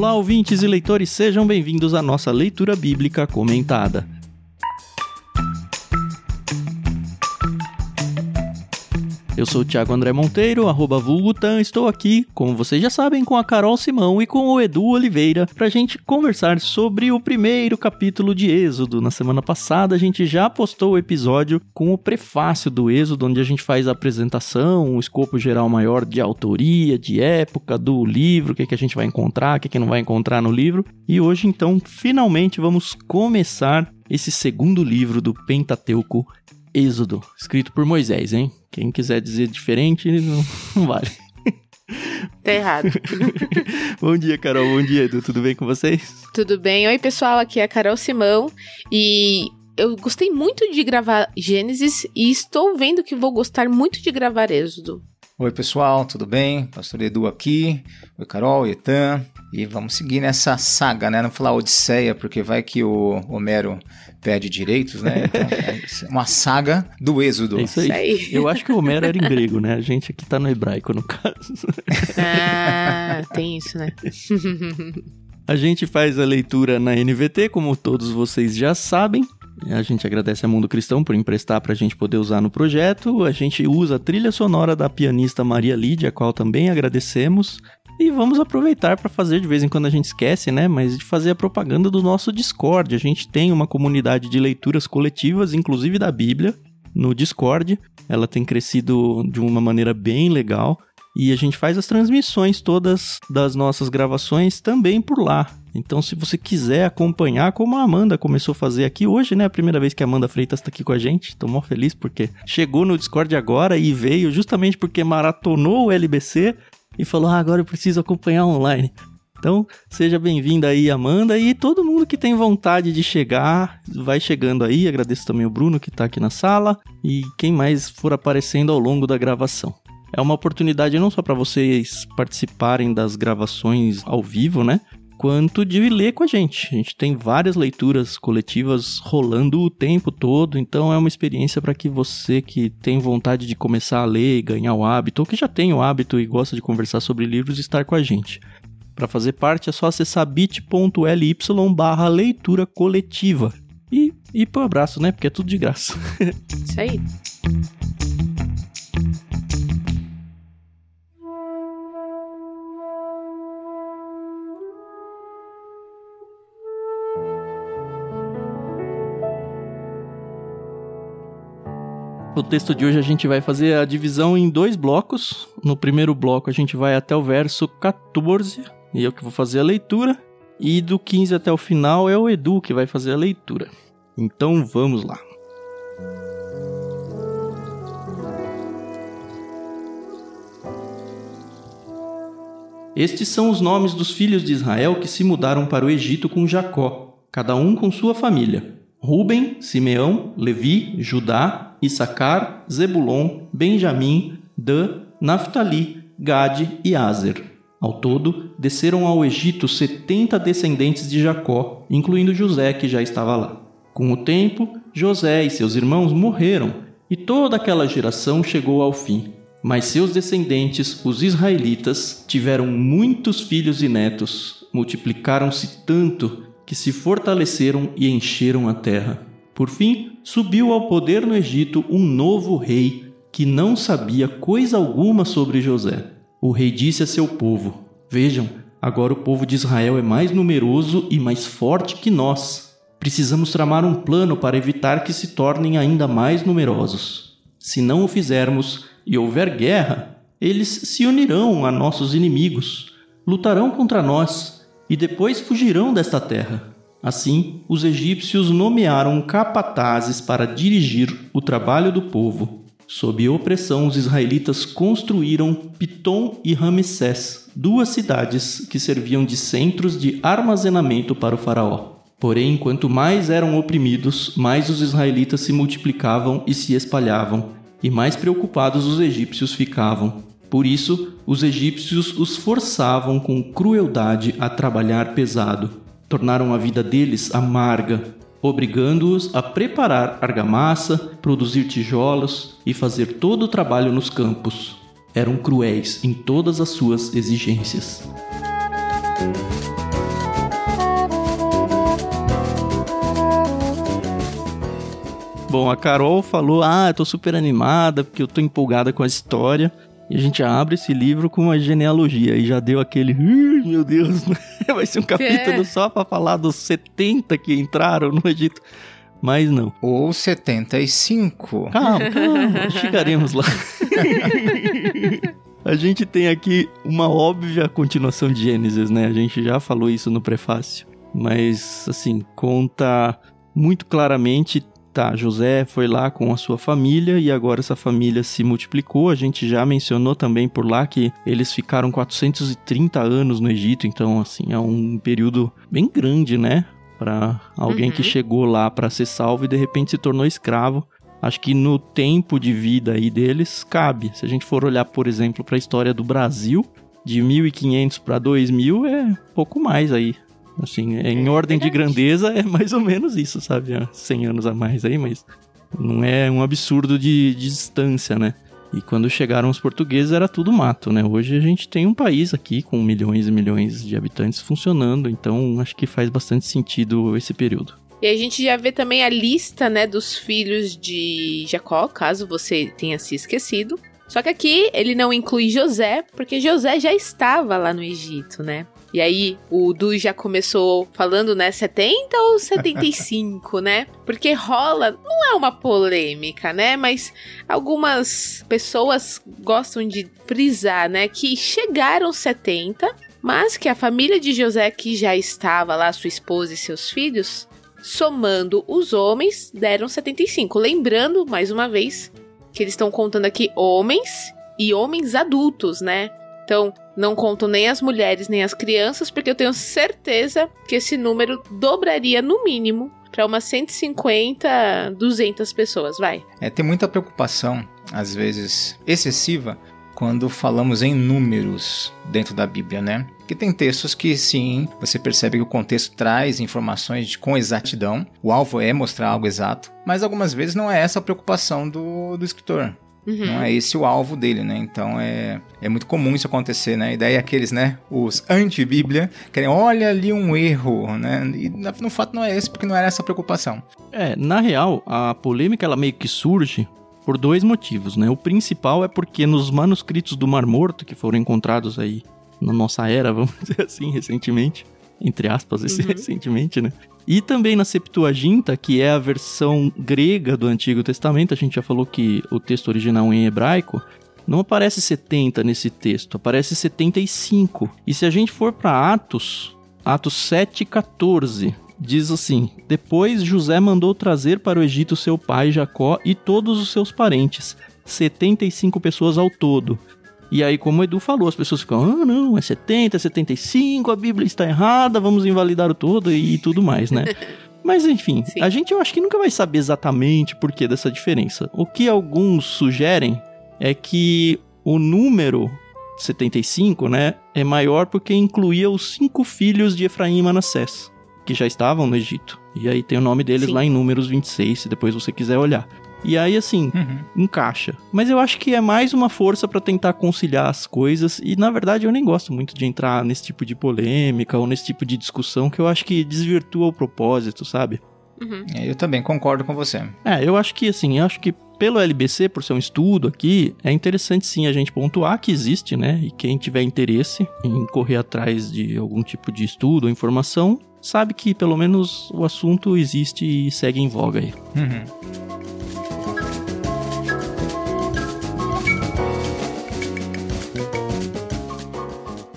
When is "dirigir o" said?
260.44-261.40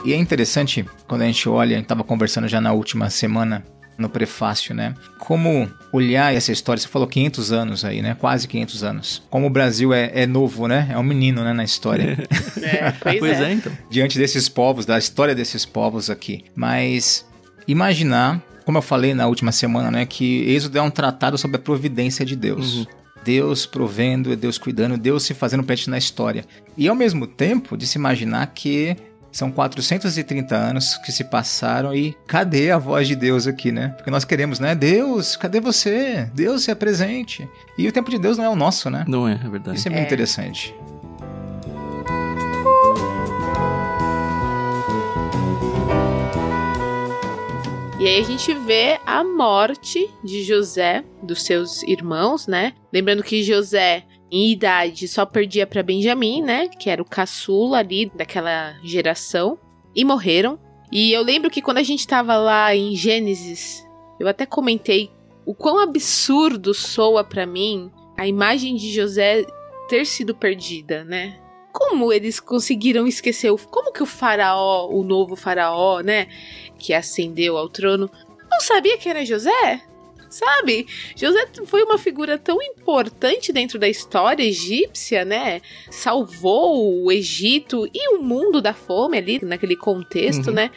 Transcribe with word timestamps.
E 0.03 0.13
é 0.13 0.17
interessante, 0.17 0.85
quando 1.07 1.21
a 1.21 1.25
gente 1.25 1.47
olha, 1.47 1.75
a 1.75 1.77
gente 1.77 1.85
estava 1.85 2.03
conversando 2.03 2.47
já 2.47 2.59
na 2.59 2.73
última 2.73 3.09
semana, 3.09 3.65
no 3.97 4.09
prefácio, 4.09 4.73
né? 4.75 4.93
Como 5.19 5.69
olhar 5.91 6.33
essa 6.33 6.51
história, 6.51 6.81
você 6.81 6.87
falou 6.87 7.07
500 7.07 7.51
anos 7.51 7.85
aí, 7.85 8.01
né? 8.01 8.15
Quase 8.19 8.47
500 8.47 8.83
anos. 8.83 9.23
Como 9.29 9.47
o 9.47 9.49
Brasil 9.49 9.93
é, 9.93 10.11
é 10.13 10.27
novo, 10.27 10.67
né? 10.67 10.89
É 10.91 10.97
um 10.97 11.03
menino, 11.03 11.43
né, 11.43 11.53
na 11.53 11.63
história. 11.63 12.17
É, 12.63 12.91
pois, 12.91 13.19
Pois 13.19 13.41
é. 13.41 13.49
é, 13.49 13.53
então. 13.53 13.71
diante 13.89 14.17
desses 14.17 14.47
povos, 14.47 14.85
da 14.85 14.97
história 14.97 15.35
desses 15.35 15.65
povos 15.65 16.09
aqui. 16.09 16.45
Mas 16.55 17.25
imaginar, 17.67 18.41
como 18.65 18.77
eu 18.77 18.81
falei 18.81 19.13
na 19.13 19.27
última 19.27 19.51
semana, 19.51 19.91
né, 19.91 20.05
que 20.05 20.49
Êxodo 20.49 20.77
é 20.77 20.81
um 20.81 20.89
tratado 20.89 21.37
sobre 21.37 21.57
a 21.57 21.59
providência 21.59 22.25
de 22.25 22.37
Deus. 22.37 22.77
Uhum. 22.77 22.85
Deus 23.23 23.65
provendo, 23.65 24.35
Deus 24.35 24.57
cuidando, 24.57 24.97
Deus 24.97 25.23
se 25.23 25.33
fazendo 25.33 25.63
presente 25.63 25.89
na 25.89 25.97
história. 25.97 26.45
E 26.77 26.87
ao 26.87 26.95
mesmo 26.95 27.27
tempo 27.27 27.75
de 27.77 27.85
se 27.85 27.97
imaginar 27.97 28.47
que 28.47 28.95
são 29.37 29.51
430 29.51 30.55
anos 30.55 30.97
que 30.97 31.11
se 31.11 31.23
passaram 31.23 31.93
e 31.93 32.15
cadê 32.27 32.71
a 32.71 32.77
voz 32.77 33.07
de 33.07 33.15
Deus 33.15 33.47
aqui, 33.47 33.71
né? 33.71 33.89
Porque 33.97 34.11
nós 34.11 34.23
queremos, 34.23 34.59
né? 34.59 34.75
Deus, 34.75 35.35
cadê 35.35 35.59
você? 35.59 36.29
Deus 36.33 36.63
se 36.63 36.71
apresente. 36.71 37.47
E 37.77 37.87
o 37.87 37.91
tempo 37.91 38.09
de 38.11 38.19
Deus 38.19 38.37
não 38.37 38.45
é 38.45 38.49
o 38.49 38.55
nosso, 38.55 38.89
né? 38.89 39.03
Não 39.07 39.27
é, 39.27 39.33
é 39.33 39.49
verdade. 39.49 39.77
Isso 39.77 39.87
é 39.87 39.91
muito 39.91 40.03
É. 40.03 40.05
interessante. 40.05 40.73
E 47.99 48.03
E 48.03 48.07
aí 48.07 48.19
a 48.19 48.23
gente 48.23 48.53
vê 48.53 48.99
a 49.05 49.23
morte 49.23 50.09
de 50.23 50.43
José, 50.43 51.03
dos 51.21 51.43
seus 51.43 51.83
irmãos, 51.83 52.47
né? 52.47 52.73
Lembrando 52.91 53.23
que 53.23 53.41
José, 53.43 54.03
em 54.35 54.51
idade, 54.51 55.07
só 55.07 55.27
perdia 55.27 55.67
para 55.67 55.83
Benjamim, 55.83 56.41
né? 56.41 56.67
Que 56.67 56.89
era 56.89 56.99
o 56.99 57.05
caçula 57.05 57.77
ali 57.77 58.11
daquela 58.15 58.75
geração. 58.83 59.59
E 59.95 60.03
morreram. 60.03 60.57
E 60.91 61.13
eu 61.13 61.21
lembro 61.21 61.51
que 61.51 61.61
quando 61.61 61.77
a 61.77 61.83
gente 61.83 62.07
tava 62.07 62.35
lá 62.35 62.75
em 62.75 62.95
Gênesis, 62.95 63.85
eu 64.19 64.27
até 64.27 64.43
comentei 64.43 65.11
o 65.45 65.53
quão 65.53 65.77
absurdo 65.77 66.73
soa 66.73 67.23
para 67.23 67.45
mim 67.45 67.91
a 68.17 68.27
imagem 68.27 68.75
de 68.75 68.91
José 68.91 69.45
ter 69.87 70.03
sido 70.03 70.33
perdida, 70.33 71.03
né? 71.03 71.39
Como 71.71 72.11
eles 72.11 72.39
conseguiram 72.39 73.05
esquecer? 73.05 73.51
O, 73.51 73.57
como 73.57 73.93
que 73.93 74.01
o 74.01 74.07
faraó, 74.07 74.89
o 74.89 75.03
novo 75.03 75.35
faraó, 75.35 76.01
né, 76.01 76.27
que 76.79 76.91
ascendeu 76.91 77.55
ao 77.55 77.69
trono, 77.69 78.09
não 78.49 78.59
sabia 78.61 78.97
que 78.97 79.09
era 79.09 79.25
José? 79.25 79.81
Sabe? 80.33 80.87
José 81.15 81.47
foi 81.65 81.83
uma 81.83 81.99
figura 81.99 82.39
tão 82.39 82.59
importante 82.59 83.53
dentro 83.53 83.77
da 83.77 83.87
história 83.87 84.43
egípcia, 84.43 85.23
né? 85.23 85.61
Salvou 85.91 87.03
o 87.03 87.11
Egito 87.11 87.87
e 87.93 88.15
o 88.15 88.23
mundo 88.23 88.59
da 88.59 88.73
fome 88.73 89.15
ali, 89.15 89.39
naquele 89.45 89.75
contexto, 89.75 90.47
uhum. 90.47 90.53
né? 90.53 90.71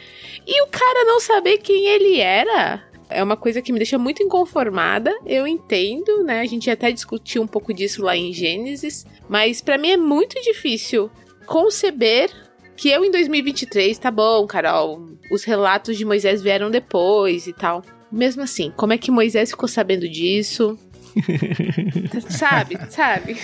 E 0.45 0.61
o 0.61 0.67
cara 0.67 1.05
não 1.05 1.19
saber 1.19 1.57
quem 1.57 1.87
ele 1.87 2.19
era 2.19 2.87
é 3.09 3.23
uma 3.23 3.35
coisa 3.35 3.61
que 3.61 3.73
me 3.73 3.79
deixa 3.79 3.97
muito 3.97 4.21
inconformada. 4.21 5.11
Eu 5.25 5.47
entendo, 5.47 6.23
né? 6.23 6.41
A 6.41 6.45
gente 6.45 6.69
até 6.69 6.91
discutiu 6.91 7.41
um 7.41 7.47
pouco 7.47 7.73
disso 7.73 8.03
lá 8.03 8.15
em 8.15 8.31
Gênesis, 8.31 9.07
mas 9.27 9.59
para 9.59 9.79
mim 9.79 9.89
é 9.89 9.97
muito 9.97 10.39
difícil 10.39 11.09
conceber 11.47 12.29
que 12.75 12.89
eu 12.89 13.03
em 13.03 13.09
2023, 13.09 13.97
tá 13.97 14.11
bom, 14.11 14.45
Carol, 14.45 15.01
os 15.31 15.43
relatos 15.43 15.97
de 15.97 16.05
Moisés 16.05 16.43
vieram 16.43 16.69
depois 16.69 17.47
e 17.47 17.53
tal. 17.53 17.81
Mesmo 18.11 18.41
assim, 18.41 18.71
como 18.75 18.93
é 18.93 18.97
que 18.97 19.11
Moisés 19.11 19.51
ficou 19.51 19.67
sabendo 19.67 20.07
disso? 20.07 20.77
sabe, 22.29 22.77
sabe? 22.89 23.37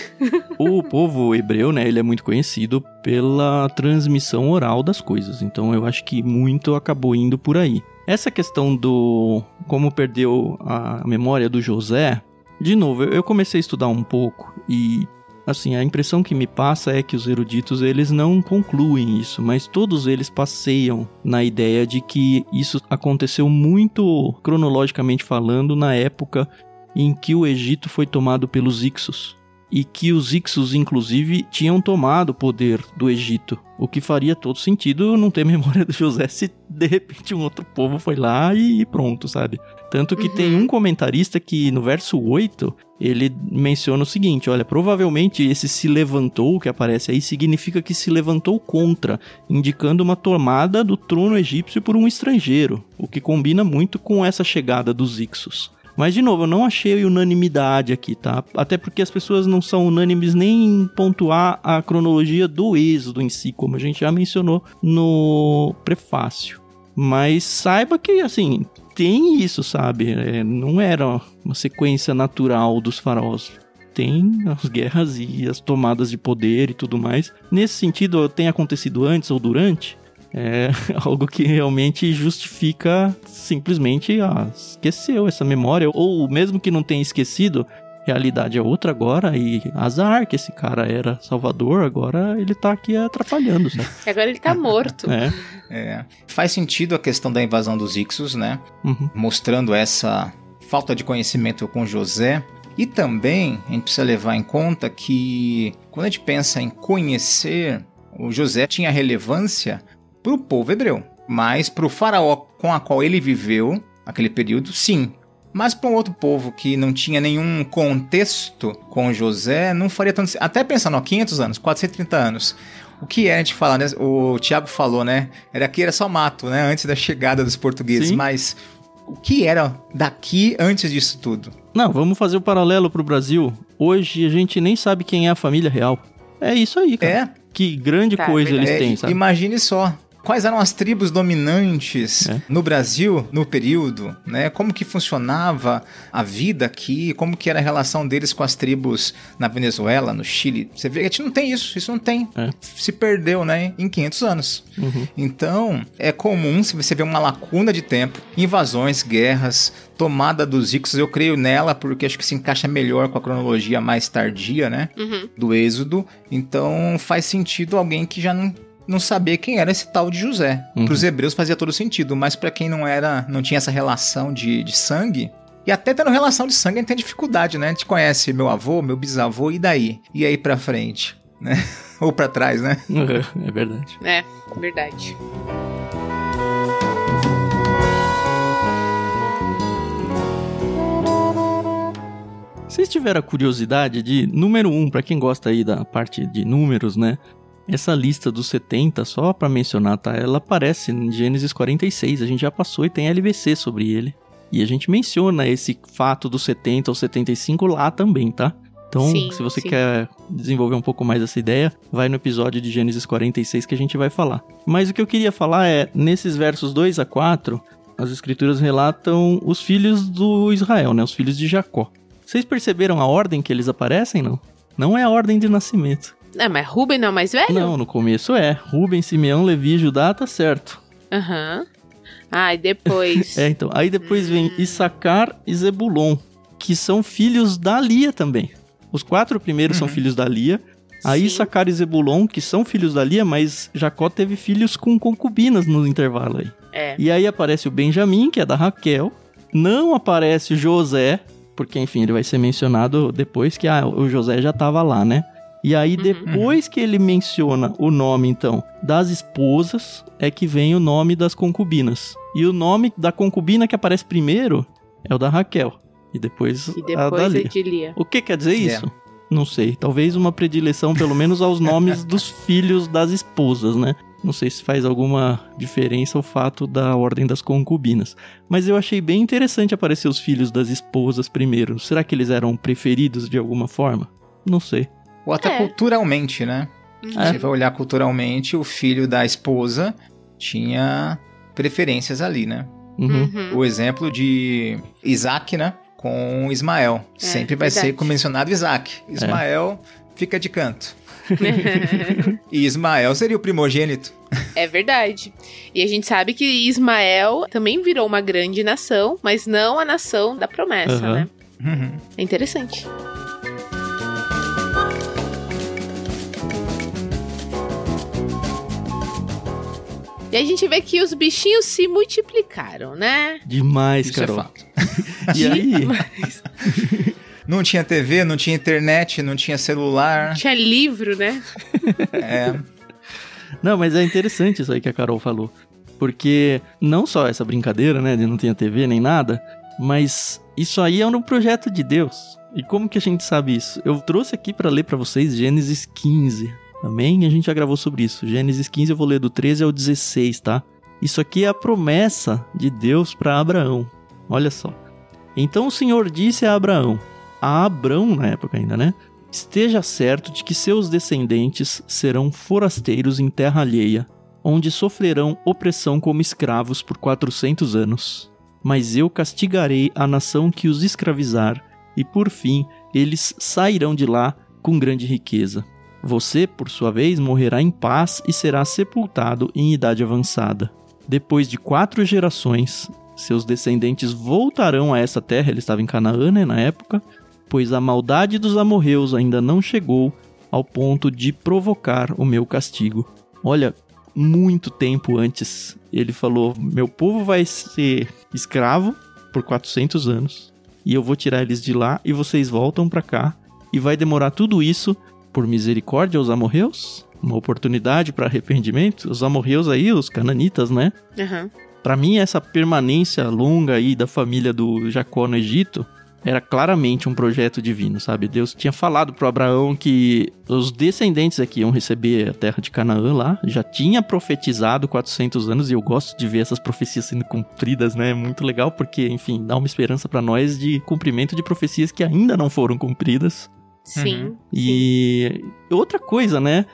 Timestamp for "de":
12.60-12.76, 21.86-22.00, 36.70-36.86, 56.14-56.22, 76.10-76.18, 100.94-101.02, 157.72-157.82, 170.10-170.18, 174.32-174.62, 174.62-174.76, 176.46-176.52, 194.02-194.26, 196.26-196.44, 212.60-212.70, 221.36-221.48, 225.38-225.48, 267.48-267.62, 283.28-283.36, 294.10-294.78, 300.38-300.48, 338.16-338.26, 341.70-341.84, 352.54-352.68, 360.30-360.44, 373.94-374.04, 381.48-381.56, 391.10-391.32, 401.62-401.72, 422.62-422.70, 426.16-426.26, 430.58-430.80, 431.36-431.42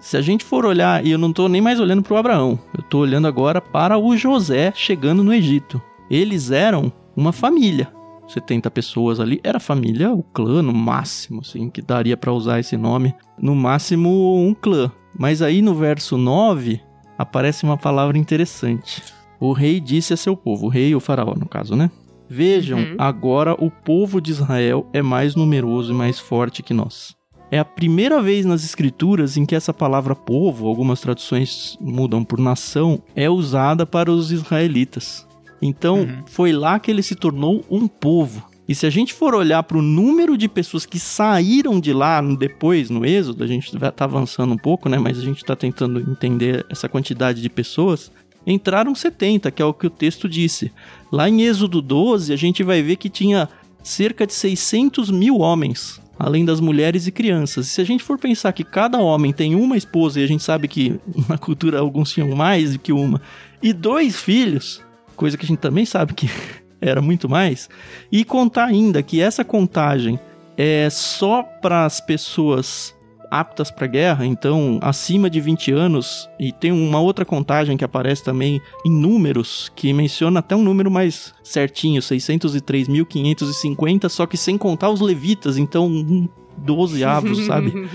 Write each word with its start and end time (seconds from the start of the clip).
Se 0.00 0.16
a 0.16 0.20
gente 0.20 0.44
for 0.44 0.64
olhar, 0.66 1.04
e 1.04 1.10
eu 1.10 1.18
não 1.18 1.32
tô 1.32 1.48
nem 1.48 1.60
mais 1.60 1.78
olhando 1.78 2.02
pro 2.02 2.16
Abraão, 2.16 2.58
eu 2.76 2.82
tô 2.82 2.98
olhando 2.98 3.26
agora 3.26 3.60
para 3.60 3.96
o 3.98 4.16
José 4.16 4.72
chegando 4.74 5.22
no 5.22 5.32
Egito. 5.32 5.80
Eles 6.10 6.50
eram 6.50 6.92
uma 7.16 7.32
família. 7.32 7.92
70 8.26 8.70
pessoas 8.70 9.20
ali, 9.20 9.38
era 9.44 9.60
família, 9.60 10.12
o 10.12 10.22
clã 10.22 10.62
no 10.62 10.72
máximo, 10.72 11.40
assim, 11.40 11.68
que 11.68 11.82
daria 11.82 12.16
para 12.16 12.32
usar 12.32 12.58
esse 12.58 12.76
nome. 12.76 13.14
No 13.38 13.54
máximo 13.54 14.36
um 14.38 14.54
clã. 14.54 14.90
Mas 15.18 15.42
aí 15.42 15.62
no 15.62 15.74
verso 15.74 16.16
9 16.16 16.80
aparece 17.18 17.64
uma 17.64 17.76
palavra 17.76 18.18
interessante. 18.18 19.02
O 19.38 19.52
rei 19.52 19.78
disse 19.80 20.14
a 20.14 20.16
seu 20.16 20.36
povo, 20.36 20.66
o 20.66 20.70
rei, 20.70 20.94
o 20.94 21.00
faraó 21.00 21.34
no 21.34 21.46
caso, 21.46 21.76
né? 21.76 21.90
Vejam, 22.28 22.78
Uhum. 22.78 22.94
agora 22.98 23.54
o 23.54 23.70
povo 23.70 24.20
de 24.20 24.30
Israel 24.30 24.88
é 24.92 25.02
mais 25.02 25.34
numeroso 25.34 25.92
e 25.92 25.96
mais 25.96 26.18
forte 26.18 26.62
que 26.62 26.72
nós. 26.74 27.14
É 27.50 27.58
a 27.58 27.64
primeira 27.64 28.20
vez 28.20 28.44
nas 28.44 28.64
escrituras 28.64 29.36
em 29.36 29.44
que 29.46 29.54
essa 29.54 29.72
palavra 29.72 30.14
povo, 30.16 30.66
algumas 30.66 31.00
traduções 31.00 31.76
mudam 31.80 32.24
por 32.24 32.38
nação, 32.40 33.00
é 33.14 33.28
usada 33.30 33.86
para 33.86 34.10
os 34.10 34.32
israelitas. 34.32 35.26
Então, 35.62 36.00
Uhum. 36.00 36.22
foi 36.26 36.52
lá 36.52 36.78
que 36.78 36.90
ele 36.90 37.02
se 37.02 37.14
tornou 37.14 37.64
um 37.70 37.86
povo. 37.86 38.42
E 38.66 38.74
se 38.74 38.86
a 38.86 38.90
gente 38.90 39.12
for 39.12 39.34
olhar 39.34 39.62
para 39.62 39.76
o 39.76 39.82
número 39.82 40.38
de 40.38 40.48
pessoas 40.48 40.86
que 40.86 40.98
saíram 40.98 41.78
de 41.78 41.92
lá 41.92 42.20
depois, 42.22 42.88
no 42.88 43.04
Êxodo, 43.04 43.44
a 43.44 43.46
gente 43.46 43.76
vai 43.78 43.90
estar 43.90 44.06
avançando 44.06 44.54
um 44.54 44.58
pouco, 44.58 44.88
né? 44.88 44.98
Mas 44.98 45.18
a 45.18 45.22
gente 45.22 45.36
está 45.36 45.54
tentando 45.54 46.00
entender 46.00 46.64
essa 46.70 46.88
quantidade 46.88 47.42
de 47.42 47.50
pessoas. 47.50 48.10
Entraram 48.46 48.94
70, 48.94 49.50
que 49.50 49.62
é 49.62 49.64
o 49.64 49.72
que 49.74 49.86
o 49.86 49.90
texto 49.90 50.28
disse. 50.28 50.72
Lá 51.14 51.28
em 51.28 51.42
Êxodo 51.42 51.80
12, 51.80 52.32
a 52.32 52.36
gente 52.36 52.64
vai 52.64 52.82
ver 52.82 52.96
que 52.96 53.08
tinha 53.08 53.48
cerca 53.84 54.26
de 54.26 54.32
600 54.32 55.12
mil 55.12 55.38
homens, 55.38 56.00
além 56.18 56.44
das 56.44 56.58
mulheres 56.58 57.06
e 57.06 57.12
crianças. 57.12 57.68
Se 57.68 57.80
a 57.80 57.84
gente 57.84 58.02
for 58.02 58.18
pensar 58.18 58.52
que 58.52 58.64
cada 58.64 58.98
homem 58.98 59.32
tem 59.32 59.54
uma 59.54 59.76
esposa, 59.76 60.18
e 60.18 60.24
a 60.24 60.26
gente 60.26 60.42
sabe 60.42 60.66
que 60.66 60.98
na 61.28 61.38
cultura 61.38 61.78
alguns 61.78 62.10
tinham 62.10 62.34
mais 62.34 62.72
do 62.72 62.80
que 62.80 62.92
uma, 62.92 63.22
e 63.62 63.72
dois 63.72 64.20
filhos, 64.20 64.82
coisa 65.14 65.38
que 65.38 65.44
a 65.44 65.46
gente 65.46 65.60
também 65.60 65.86
sabe 65.86 66.14
que 66.14 66.28
era 66.82 67.00
muito 67.00 67.28
mais, 67.28 67.68
e 68.10 68.24
contar 68.24 68.64
ainda 68.64 69.00
que 69.00 69.20
essa 69.20 69.44
contagem 69.44 70.18
é 70.56 70.88
só 70.90 71.44
para 71.44 71.84
as 71.84 72.00
pessoas 72.00 72.92
aptas 73.30 73.70
para 73.70 73.86
guerra, 73.86 74.26
então 74.26 74.78
acima 74.82 75.30
de 75.30 75.40
20 75.40 75.72
anos, 75.72 76.28
e 76.38 76.52
tem 76.52 76.72
uma 76.72 77.00
outra 77.00 77.24
contagem 77.24 77.76
que 77.76 77.84
aparece 77.84 78.24
também 78.24 78.60
em 78.84 78.90
números, 78.90 79.70
que 79.74 79.92
menciona 79.92 80.40
até 80.40 80.56
um 80.56 80.62
número 80.62 80.90
mais 80.90 81.34
certinho, 81.42 82.00
603.550, 82.00 84.08
só 84.08 84.26
que 84.26 84.36
sem 84.36 84.58
contar 84.58 84.90
os 84.90 85.00
levitas, 85.00 85.58
então 85.58 85.86
um 85.86 86.28
12 86.58 87.04
avos, 87.04 87.46
sabe? 87.46 87.88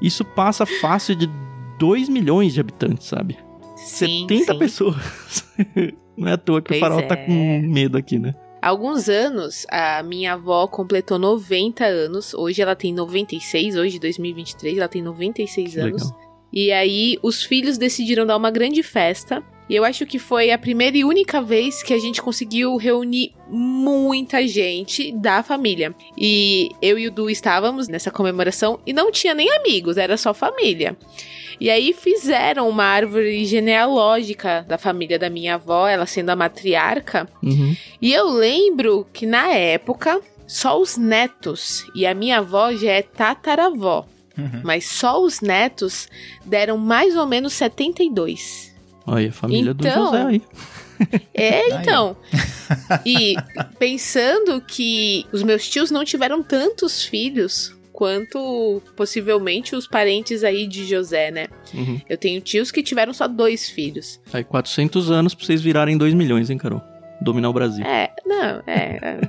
Isso 0.00 0.24
passa 0.24 0.66
fácil 0.66 1.14
de 1.14 1.30
2 1.78 2.08
milhões 2.08 2.54
de 2.54 2.60
habitantes, 2.60 3.06
sabe? 3.06 3.38
Sim, 3.76 4.26
70 4.28 4.52
sim. 4.52 4.58
pessoas. 4.58 4.96
Não 6.16 6.28
é 6.28 6.32
à 6.32 6.36
toa 6.36 6.62
que 6.62 6.68
Pois 6.68 6.78
o 6.78 6.80
farol 6.80 7.02
tá 7.02 7.14
é. 7.14 7.26
com 7.26 7.60
medo 7.60 7.98
aqui, 7.98 8.18
né? 8.18 8.34
Há 8.64 8.68
alguns 8.68 9.10
anos, 9.10 9.66
a 9.70 10.02
minha 10.02 10.32
avó 10.32 10.66
completou 10.66 11.18
90 11.18 11.84
anos. 11.84 12.32
Hoje 12.32 12.62
ela 12.62 12.74
tem 12.74 12.94
96, 12.94 13.76
hoje 13.76 13.98
2023, 13.98 14.78
ela 14.78 14.88
tem 14.88 15.02
96 15.02 15.74
Que 15.74 15.80
anos. 15.80 16.02
legal. 16.04 16.20
E 16.50 16.72
aí 16.72 17.18
os 17.22 17.42
filhos 17.44 17.76
decidiram 17.76 18.24
dar 18.24 18.38
uma 18.38 18.50
grande 18.50 18.82
festa. 18.82 19.44
E 19.68 19.74
eu 19.74 19.84
acho 19.84 20.04
que 20.04 20.18
foi 20.18 20.50
a 20.50 20.58
primeira 20.58 20.96
e 20.96 21.04
única 21.04 21.40
vez 21.40 21.82
que 21.82 21.94
a 21.94 21.98
gente 21.98 22.20
conseguiu 22.20 22.76
reunir 22.76 23.32
muita 23.48 24.46
gente 24.46 25.10
da 25.12 25.42
família. 25.42 25.94
E 26.18 26.70
eu 26.82 26.98
e 26.98 27.06
o 27.08 27.10
Du 27.10 27.30
estávamos 27.30 27.88
nessa 27.88 28.10
comemoração 28.10 28.78
e 28.86 28.92
não 28.92 29.10
tinha 29.10 29.32
nem 29.34 29.50
amigos, 29.52 29.96
era 29.96 30.16
só 30.18 30.34
família. 30.34 30.96
E 31.58 31.70
aí 31.70 31.92
fizeram 31.94 32.68
uma 32.68 32.84
árvore 32.84 33.44
genealógica 33.44 34.64
da 34.68 34.76
família 34.76 35.18
da 35.18 35.30
minha 35.30 35.54
avó, 35.54 35.86
ela 35.88 36.04
sendo 36.04 36.30
a 36.30 36.36
matriarca. 36.36 37.28
Uhum. 37.42 37.74
E 38.02 38.12
eu 38.12 38.28
lembro 38.28 39.06
que 39.12 39.24
na 39.24 39.48
época, 39.52 40.20
só 40.46 40.78
os 40.78 40.96
netos, 40.98 41.86
e 41.94 42.04
a 42.06 42.12
minha 42.14 42.38
avó 42.38 42.72
já 42.74 42.90
é 42.92 43.02
tataravó, 43.02 44.04
Uhum. 44.36 44.62
mas 44.64 44.84
só 44.88 45.22
os 45.22 45.40
netos 45.40 46.08
deram 46.44 46.76
mais 46.76 47.16
ou 47.16 47.24
menos 47.24 47.52
72. 47.52 48.73
Olha, 49.06 49.28
a 49.28 49.32
família 49.32 49.74
do 49.74 49.86
Então, 49.86 50.06
José 50.06 50.22
aí. 50.22 50.42
É, 51.34 51.68
então. 51.80 52.16
E 53.04 53.34
pensando 53.78 54.60
que 54.60 55.26
os 55.32 55.42
meus 55.42 55.68
tios 55.68 55.90
não 55.90 56.04
tiveram 56.04 56.42
tantos 56.42 57.04
filhos 57.04 57.74
quanto 57.92 58.82
possivelmente 58.96 59.76
os 59.76 59.86
parentes 59.86 60.42
aí 60.42 60.66
de 60.66 60.84
José, 60.84 61.30
né? 61.30 61.46
Uhum. 61.72 62.00
Eu 62.08 62.16
tenho 62.16 62.40
tios 62.40 62.72
que 62.72 62.82
tiveram 62.82 63.12
só 63.12 63.28
dois 63.28 63.68
filhos. 63.68 64.20
Aí 64.32 64.42
400 64.42 65.10
anos 65.10 65.34
pra 65.34 65.46
vocês 65.46 65.62
virarem 65.62 65.96
2 65.96 66.12
milhões, 66.12 66.50
hein, 66.50 66.58
Carol? 66.58 66.82
Dominar 67.20 67.50
o 67.50 67.52
Brasil. 67.52 67.84
É, 67.84 68.10
não, 68.26 68.62
é. 68.66 69.20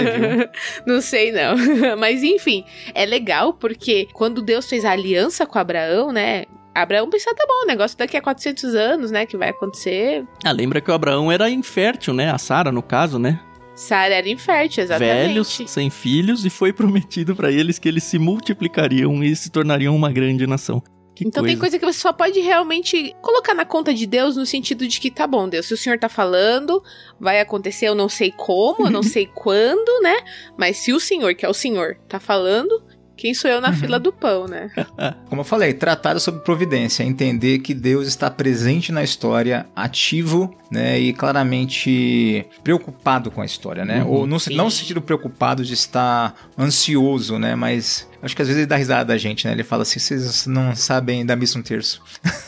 Não 0.86 1.00
sei, 1.02 1.30
não. 1.30 1.54
Mas 1.98 2.22
enfim, 2.22 2.64
é 2.94 3.04
legal 3.04 3.52
porque 3.52 4.08
quando 4.14 4.40
Deus 4.40 4.68
fez 4.68 4.84
a 4.84 4.92
aliança 4.92 5.46
com 5.46 5.58
Abraão, 5.58 6.10
né? 6.10 6.46
Abraão 6.74 7.08
pensou, 7.10 7.34
tá 7.34 7.44
bom, 7.46 7.64
o 7.64 7.66
negócio 7.66 7.96
daqui 7.98 8.16
a 8.16 8.22
400 8.22 8.74
anos, 8.74 9.10
né? 9.10 9.26
Que 9.26 9.36
vai 9.36 9.48
acontecer. 9.50 10.24
Ah, 10.44 10.52
lembra 10.52 10.80
que 10.80 10.90
o 10.90 10.94
Abraão 10.94 11.30
era 11.30 11.50
infértil, 11.50 12.14
né? 12.14 12.30
A 12.30 12.38
Sara, 12.38 12.70
no 12.70 12.82
caso, 12.82 13.18
né? 13.18 13.40
Sara 13.74 14.14
era 14.14 14.28
infértil, 14.28 14.82
exatamente. 14.84 15.28
Velhos, 15.28 15.62
sem 15.66 15.88
filhos, 15.90 16.44
e 16.44 16.50
foi 16.50 16.72
prometido 16.72 17.34
pra 17.34 17.50
eles 17.50 17.78
que 17.78 17.88
eles 17.88 18.04
se 18.04 18.18
multiplicariam 18.18 19.22
e 19.22 19.34
se 19.34 19.50
tornariam 19.50 19.94
uma 19.96 20.12
grande 20.12 20.46
nação. 20.46 20.82
Que 21.14 21.26
Então 21.26 21.42
coisa. 21.42 21.52
tem 21.54 21.58
coisa 21.58 21.78
que 21.78 21.84
você 21.84 21.98
só 21.98 22.12
pode 22.12 22.38
realmente 22.40 23.14
colocar 23.20 23.52
na 23.54 23.64
conta 23.64 23.92
de 23.92 24.06
Deus 24.06 24.36
no 24.36 24.46
sentido 24.46 24.86
de 24.86 25.00
que 25.00 25.10
tá 25.10 25.26
bom, 25.26 25.48
Deus, 25.48 25.66
se 25.66 25.74
o 25.74 25.76
Senhor 25.76 25.98
tá 25.98 26.08
falando, 26.08 26.82
vai 27.18 27.40
acontecer, 27.40 27.86
eu 27.86 27.94
não 27.94 28.08
sei 28.08 28.30
como, 28.30 28.86
eu 28.86 28.90
não 28.90 29.02
sei 29.02 29.26
quando, 29.26 30.02
né? 30.02 30.16
Mas 30.56 30.76
se 30.78 30.92
o 30.92 31.00
Senhor, 31.00 31.34
que 31.34 31.44
é 31.44 31.48
o 31.48 31.54
Senhor, 31.54 31.96
tá 32.08 32.20
falando, 32.20 32.82
quem 33.20 33.34
sou 33.34 33.50
eu 33.50 33.60
na 33.60 33.68
Uhum. 33.68 33.74
fila 33.76 34.00
do 34.00 34.12
pão, 34.12 34.46
né? 34.48 34.70
Como 35.28 35.40
eu 35.42 35.44
falei, 35.44 35.72
tratar 35.74 36.18
sobre 36.18 36.40
providência, 36.42 37.02
entender 37.04 37.58
que 37.60 37.74
Deus 37.74 38.08
está 38.08 38.30
presente 38.30 38.90
na 38.90 39.02
história, 39.04 39.66
ativo, 39.76 40.54
né, 40.70 40.98
e 40.98 41.12
claramente 41.12 42.46
preocupado 42.64 43.30
com 43.30 43.42
a 43.42 43.44
história, 43.44 43.84
né? 43.84 44.02
Uhum. 44.02 44.10
Ou 44.10 44.26
não, 44.26 44.38
se- 44.38 44.54
não 44.54 44.64
no 44.66 44.70
sentido 44.70 45.02
preocupado 45.02 45.64
de 45.64 45.74
estar 45.74 46.34
ansioso, 46.58 47.38
né? 47.38 47.54
Mas 47.54 48.08
acho 48.22 48.34
que 48.36 48.42
às 48.42 48.48
vezes 48.48 48.60
ele 48.60 48.66
dá 48.66 48.76
risada 48.76 49.04
da 49.06 49.18
gente, 49.18 49.46
né? 49.46 49.52
Ele 49.52 49.64
fala 49.64 49.82
assim, 49.82 49.98
vocês 49.98 50.46
não 50.46 50.74
sabem 50.74 51.24
da 51.26 51.34
missa 51.36 51.58
um 51.58 51.62
terço 51.62 52.02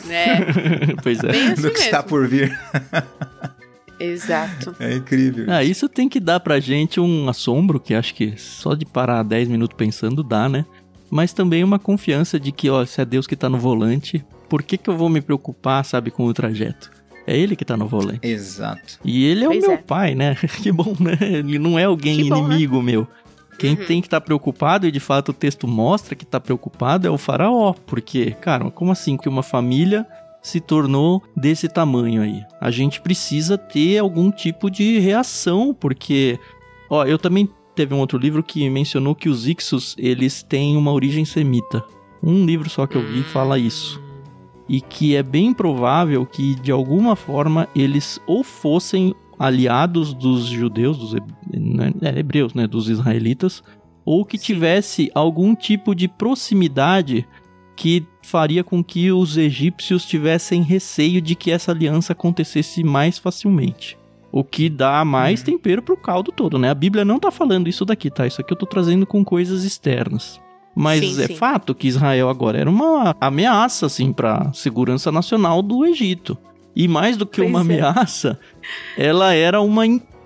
É, 0.09 0.37
pois 1.03 1.19
é. 1.23 1.31
bem 1.31 1.47
assim 1.51 1.61
do 1.61 1.71
que 1.71 1.79
está 1.79 1.97
mesmo. 1.97 2.09
por 2.09 2.27
vir. 2.27 2.57
Exato. 4.05 4.75
É 4.79 4.95
incrível. 4.95 5.45
Ah, 5.49 5.63
isso 5.63 5.87
tem 5.89 6.07
que 6.09 6.19
dar 6.19 6.39
pra 6.39 6.59
gente 6.59 6.99
um 6.99 7.29
assombro, 7.29 7.79
que 7.79 7.93
acho 7.93 8.13
que 8.15 8.33
só 8.37 8.73
de 8.73 8.85
parar 8.85 9.23
10 9.23 9.47
minutos 9.47 9.75
pensando 9.77 10.23
dá, 10.23 10.47
né? 10.49 10.65
Mas 11.09 11.31
também 11.33 11.63
uma 11.63 11.77
confiança 11.79 12.39
de 12.39 12.51
que, 12.51 12.69
ó, 12.69 12.83
se 12.85 12.99
é 13.01 13.05
Deus 13.05 13.27
que 13.27 13.35
tá 13.35 13.47
no 13.47 13.57
volante, 13.59 14.25
por 14.49 14.63
que 14.63 14.77
que 14.77 14.89
eu 14.89 14.97
vou 14.97 15.09
me 15.09 15.21
preocupar, 15.21 15.85
sabe, 15.85 16.09
com 16.11 16.25
o 16.25 16.33
trajeto? 16.33 16.91
É 17.25 17.37
ele 17.37 17.55
que 17.55 17.63
tá 17.63 17.77
no 17.77 17.87
volante. 17.87 18.27
Exato. 18.27 18.99
E 19.05 19.23
ele 19.25 19.45
é 19.45 19.47
Pois 19.47 19.63
o 19.63 19.67
meu 19.67 19.75
é. 19.75 19.77
pai, 19.77 20.15
né? 20.15 20.35
que 20.61 20.71
bom, 20.71 20.93
né? 20.99 21.17
Ele 21.21 21.57
não 21.59 21.77
é 21.79 21.85
alguém 21.85 22.17
Que 22.17 22.29
bom, 22.29 22.47
né? 22.47 22.55
inimigo 22.55 22.81
meu. 22.81 23.07
Quem 23.57 23.77
Uhum. 23.77 23.85
tem 23.85 24.01
que 24.01 24.07
estar 24.07 24.19
preocupado, 24.19 24.87
e 24.87 24.91
de 24.91 24.99
fato 24.99 25.29
o 25.29 25.33
texto 25.33 25.67
mostra 25.67 26.15
que 26.15 26.25
tá 26.25 26.39
preocupado, 26.39 27.07
é 27.07 27.11
o 27.11 27.17
faraó. 27.17 27.73
Porque, 27.85 28.31
cara, 28.31 28.69
como 28.71 28.91
assim 28.91 29.15
que 29.15 29.29
uma 29.29 29.43
família 29.43 30.05
se 30.43 30.59
tornou 30.59 31.23
desse 31.35 31.67
tamanho 31.67 32.21
aí? 32.21 32.43
A 32.61 32.69
gente 32.69 33.01
precisa 33.01 33.57
ter 33.57 33.97
algum 33.97 34.29
tipo 34.29 34.69
de 34.69 34.99
reação, 34.99 35.73
porque, 35.73 36.37
ó, 36.89 37.05
eu 37.05 37.17
também 37.17 37.49
teve 37.73 37.95
um 37.95 37.99
outro 37.99 38.19
livro 38.19 38.43
que 38.43 38.69
mencionou 38.69 39.15
que 39.15 39.29
os 39.29 39.47
Ixos, 39.47 39.95
eles 39.97 40.43
têm 40.43 40.77
uma 40.77 40.91
origem 40.91 41.25
semita. 41.25 41.83
Um 42.21 42.45
livro 42.45 42.69
só 42.69 42.85
que 42.85 42.95
eu 42.95 43.05
vi 43.05 43.23
fala 43.23 43.57
isso 43.57 44.03
e 44.67 44.79
que 44.79 45.15
é 45.15 45.23
bem 45.23 45.53
provável 45.53 46.25
que 46.25 46.55
de 46.55 46.71
alguma 46.71 47.15
forma 47.15 47.67
eles 47.75 48.19
ou 48.25 48.43
fossem 48.43 49.13
aliados 49.37 50.13
dos 50.13 50.45
judeus, 50.45 50.97
dos 50.97 51.13
né, 51.13 51.91
é, 52.01 52.19
hebreus, 52.19 52.53
né, 52.53 52.67
dos 52.67 52.89
israelitas, 52.89 53.63
ou 54.05 54.23
que 54.25 54.37
tivesse 54.37 55.11
algum 55.13 55.55
tipo 55.55 55.93
de 55.95 56.07
proximidade 56.07 57.27
que 57.75 58.05
faria 58.21 58.63
com 58.63 58.83
que 58.83 59.11
os 59.11 59.37
egípcios 59.37 60.05
tivessem 60.05 60.61
receio 60.61 61.21
de 61.21 61.35
que 61.35 61.51
essa 61.51 61.71
aliança 61.71 62.13
acontecesse 62.13 62.83
mais 62.83 63.17
facilmente. 63.17 63.97
O 64.31 64.43
que 64.43 64.69
dá 64.69 65.03
mais 65.05 65.39
Uhum. 65.41 65.45
tempero 65.45 65.81
pro 65.81 65.97
caldo 65.97 66.31
todo, 66.31 66.57
né? 66.57 66.69
A 66.69 66.75
Bíblia 66.75 67.05
não 67.05 67.19
tá 67.19 67.29
falando 67.31 67.67
isso 67.69 67.85
daqui, 67.85 68.09
tá? 68.09 68.25
Isso 68.25 68.41
aqui 68.41 68.51
eu 68.53 68.57
tô 68.57 68.65
trazendo 68.65 69.05
com 69.05 69.23
coisas 69.23 69.63
externas. 69.63 70.41
Mas 70.75 71.01
Sim, 71.01 71.21
é 71.21 71.27
sim. 71.27 71.35
fato 71.35 71.75
que 71.75 71.87
Israel 71.87 72.29
agora 72.29 72.57
era 72.57 72.69
uma 72.69 73.15
ameaça, 73.21 73.85
assim, 73.85 74.11
pra 74.11 74.51
segurança 74.53 75.11
nacional 75.11 75.61
do 75.61 75.85
Egito. 75.85 76.35
E 76.75 76.87
mais 76.87 77.15
do 77.15 77.27
que 77.27 77.37
Pois 77.37 77.49
uma 77.49 77.59
é. 77.59 77.61
ameaça, 77.61 78.39
ela 78.97 79.33
era 79.35 79.61
uma, 79.61 79.83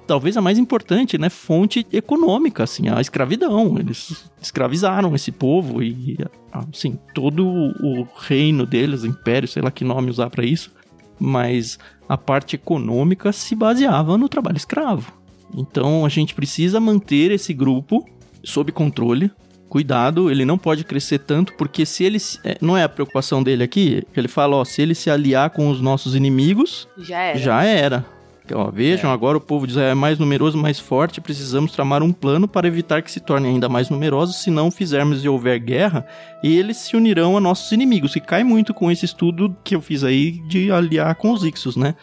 talvez 0.07 0.37
a 0.37 0.41
mais 0.41 0.57
importante, 0.57 1.17
né? 1.17 1.29
Fonte 1.29 1.85
econômica, 1.91 2.63
assim, 2.63 2.87
a 2.89 2.99
escravidão. 3.01 3.77
Eles 3.77 4.29
escravizaram 4.41 5.13
esse 5.13 5.31
povo 5.31 5.83
e, 5.83 6.17
assim, 6.51 6.97
todo 7.13 7.45
o 7.47 8.07
reino 8.17 8.65
deles, 8.65 9.03
império, 9.03 9.47
sei 9.47 9.61
lá 9.61 9.69
que 9.69 9.83
nome 9.83 10.09
usar 10.09 10.29
pra 10.29 10.45
isso. 10.45 10.71
Mas 11.19 11.77
a 12.07 12.17
parte 12.17 12.55
econômica 12.55 13.31
se 13.31 13.55
baseava 13.55 14.17
no 14.17 14.29
trabalho 14.29 14.57
escravo. 14.57 15.11
Então 15.53 16.05
a 16.05 16.09
gente 16.09 16.33
precisa 16.33 16.79
manter 16.79 17.31
esse 17.31 17.53
grupo 17.53 18.05
sob 18.43 18.71
controle. 18.71 19.31
Cuidado, 19.69 20.31
ele 20.31 20.45
não 20.45 20.57
pode 20.57 20.85
crescer 20.85 21.19
tanto, 21.19 21.53
porque 21.55 21.85
se 21.85 22.05
ele. 22.05 22.17
é, 22.45 22.57
Não 22.61 22.77
é 22.77 22.83
a 22.83 22.89
preocupação 22.89 23.43
dele 23.43 23.63
aqui, 23.63 24.01
que 24.13 24.19
ele 24.19 24.29
fala, 24.29 24.55
ó, 24.55 24.63
se 24.63 24.81
ele 24.81 24.95
se 24.95 25.09
aliar 25.09 25.49
com 25.49 25.69
os 25.69 25.81
nossos 25.81 26.15
inimigos, 26.15 26.87
Já 26.97 27.19
era. 27.19 27.37
já 27.39 27.63
era. 27.65 28.05
Ó, 28.53 28.69
vejam, 28.71 29.09
É. 29.09 29.13
agora 29.13 29.37
o 29.37 29.41
povo 29.41 29.65
de 29.67 29.73
Israel 29.73 29.91
é 29.91 29.95
mais 29.95 30.17
numeroso, 30.19 30.57
mais 30.57 30.79
forte, 30.79 31.19
precisamos 31.21 31.71
tramar 31.71 32.01
um 32.03 32.11
plano 32.13 32.47
para 32.47 32.67
evitar 32.67 33.01
que 33.01 33.11
se 33.11 33.19
tornem 33.19 33.53
ainda 33.53 33.67
mais 33.69 33.89
numerosos, 33.89 34.37
se 34.41 34.49
não 34.51 34.69
fizermos 34.71 35.23
e 35.23 35.29
houver 35.29 35.59
guerra, 35.59 36.05
eles 36.43 36.77
se 36.77 36.95
unirão 36.95 37.35
a 37.37 37.39
nossos 37.39 37.71
inimigos. 37.71 38.15
E 38.15 38.19
cai 38.19 38.43
muito 38.43 38.73
com 38.73 38.89
esse 38.91 39.05
estudo 39.05 39.55
que 39.63 39.75
eu 39.75 39.81
fiz 39.81 40.03
aí 40.03 40.39
de 40.47 40.71
aliar 40.71 41.15
com 41.15 41.31
os 41.31 41.43
Ixos, 41.43 41.75
né? 41.75 41.95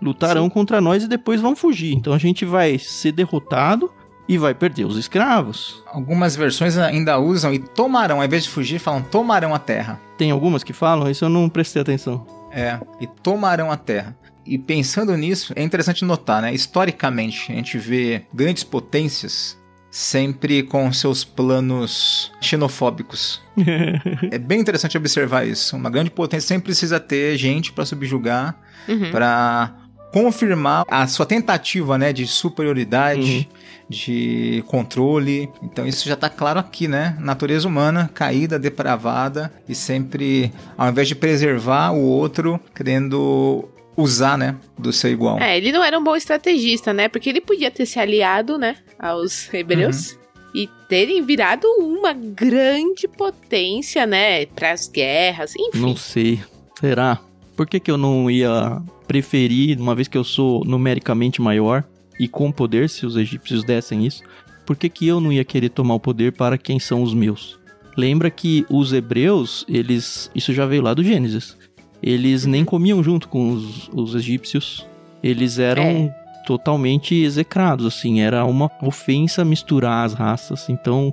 Lutarão 0.00 0.44
Sim. 0.44 0.50
contra 0.50 0.80
nós 0.80 1.04
e 1.04 1.08
depois 1.08 1.40
vão 1.40 1.54
fugir. 1.54 1.94
Então 1.94 2.12
a 2.12 2.18
gente 2.18 2.44
vai 2.44 2.76
ser 2.78 3.12
derrotado 3.12 3.90
e 4.28 4.36
vai 4.38 4.52
perder 4.54 4.84
os 4.84 4.96
escravos. 4.96 5.82
Algumas 5.86 6.34
versões 6.34 6.76
ainda 6.76 7.18
usam 7.18 7.52
e 7.54 7.58
tomarão, 7.58 8.18
ao 8.18 8.24
invés 8.24 8.44
de 8.44 8.50
fugir, 8.50 8.78
falam 8.78 9.02
tomarão 9.02 9.54
a 9.54 9.58
terra. 9.58 10.00
Tem 10.18 10.30
algumas 10.30 10.64
que 10.64 10.72
falam, 10.72 11.08
isso 11.10 11.24
eu 11.24 11.28
não 11.28 11.48
prestei 11.48 11.82
atenção. 11.82 12.26
É, 12.50 12.78
e 13.00 13.06
tomarão 13.06 13.70
a 13.70 13.76
terra. 13.76 14.16
E 14.44 14.58
pensando 14.58 15.16
nisso, 15.16 15.52
é 15.56 15.62
interessante 15.62 16.04
notar, 16.04 16.42
né? 16.42 16.52
Historicamente, 16.52 17.52
a 17.52 17.54
gente 17.54 17.78
vê 17.78 18.22
grandes 18.34 18.64
potências 18.64 19.56
sempre 19.90 20.62
com 20.62 20.90
seus 20.92 21.22
planos 21.22 22.32
xenofóbicos. 22.40 23.40
é 24.30 24.38
bem 24.38 24.58
interessante 24.60 24.96
observar 24.96 25.46
isso. 25.46 25.76
Uma 25.76 25.90
grande 25.90 26.10
potência 26.10 26.48
sempre 26.48 26.64
precisa 26.66 26.98
ter 26.98 27.36
gente 27.36 27.72
para 27.72 27.84
subjugar, 27.84 28.58
Uhum. 28.88 29.10
para 29.12 29.76
confirmar 30.12 30.84
a 30.88 31.06
sua 31.06 31.24
tentativa, 31.24 31.96
né, 31.96 32.12
de 32.12 32.26
superioridade, 32.26 33.48
Uhum. 33.50 33.56
de 33.88 34.64
controle. 34.66 35.48
Então 35.62 35.86
isso 35.86 36.08
já 36.08 36.16
tá 36.16 36.28
claro 36.28 36.58
aqui, 36.58 36.88
né? 36.88 37.16
Natureza 37.20 37.68
humana 37.68 38.10
caída, 38.12 38.58
depravada 38.58 39.52
e 39.68 39.74
sempre 39.74 40.52
ao 40.76 40.88
invés 40.88 41.06
de 41.08 41.14
preservar 41.14 41.92
o 41.92 42.00
outro, 42.00 42.58
querendo 42.74 43.68
usar, 43.96 44.38
né, 44.38 44.56
do 44.78 44.92
seu 44.92 45.10
igual. 45.10 45.38
É, 45.38 45.56
ele 45.56 45.72
não 45.72 45.82
era 45.82 45.98
um 45.98 46.04
bom 46.04 46.16
estrategista, 46.16 46.92
né? 46.92 47.08
Porque 47.08 47.28
ele 47.28 47.40
podia 47.40 47.70
ter 47.70 47.86
se 47.86 47.98
aliado, 47.98 48.58
né, 48.58 48.76
aos 48.98 49.52
hebreus. 49.52 50.18
E 50.54 50.68
terem 50.86 51.22
virado 51.22 51.66
uma 51.78 52.12
grande 52.12 53.08
potência, 53.08 54.06
né? 54.06 54.44
Pras 54.46 54.86
guerras, 54.86 55.54
enfim. 55.56 55.78
Não 55.78 55.96
sei. 55.96 56.40
Será? 56.78 57.18
Por 57.56 57.66
que, 57.66 57.80
que 57.80 57.90
eu 57.90 57.96
não 57.96 58.30
ia 58.30 58.82
preferir, 59.06 59.80
uma 59.80 59.94
vez 59.94 60.08
que 60.08 60.18
eu 60.18 60.24
sou 60.24 60.64
numericamente 60.64 61.40
maior 61.40 61.84
e 62.18 62.28
com 62.28 62.52
poder, 62.52 62.90
se 62.90 63.06
os 63.06 63.16
egípcios 63.16 63.64
dessem 63.64 64.06
isso, 64.06 64.22
por 64.66 64.76
que, 64.76 64.88
que 64.88 65.06
eu 65.06 65.20
não 65.20 65.32
ia 65.32 65.44
querer 65.44 65.70
tomar 65.70 65.94
o 65.94 66.00
poder 66.00 66.32
para 66.32 66.56
quem 66.56 66.78
são 66.78 67.02
os 67.02 67.14
meus? 67.14 67.58
Lembra 67.96 68.30
que 68.30 68.64
os 68.70 68.92
hebreus, 68.92 69.64
eles. 69.68 70.30
Isso 70.34 70.52
já 70.52 70.66
veio 70.66 70.82
lá 70.82 70.94
do 70.94 71.04
Gênesis. 71.04 71.56
Eles 72.02 72.44
nem 72.46 72.64
comiam 72.64 73.02
junto 73.02 73.28
com 73.28 73.50
os, 73.52 73.88
os 73.92 74.14
egípcios. 74.14 74.86
Eles 75.22 75.58
eram 75.58 75.82
É. 75.84 76.14
totalmente 76.46 77.14
execrados, 77.14 77.86
assim. 77.86 78.20
Era 78.20 78.44
uma 78.44 78.70
ofensa 78.82 79.44
misturar 79.44 80.04
as 80.04 80.12
raças. 80.14 80.68
Então, 80.68 81.12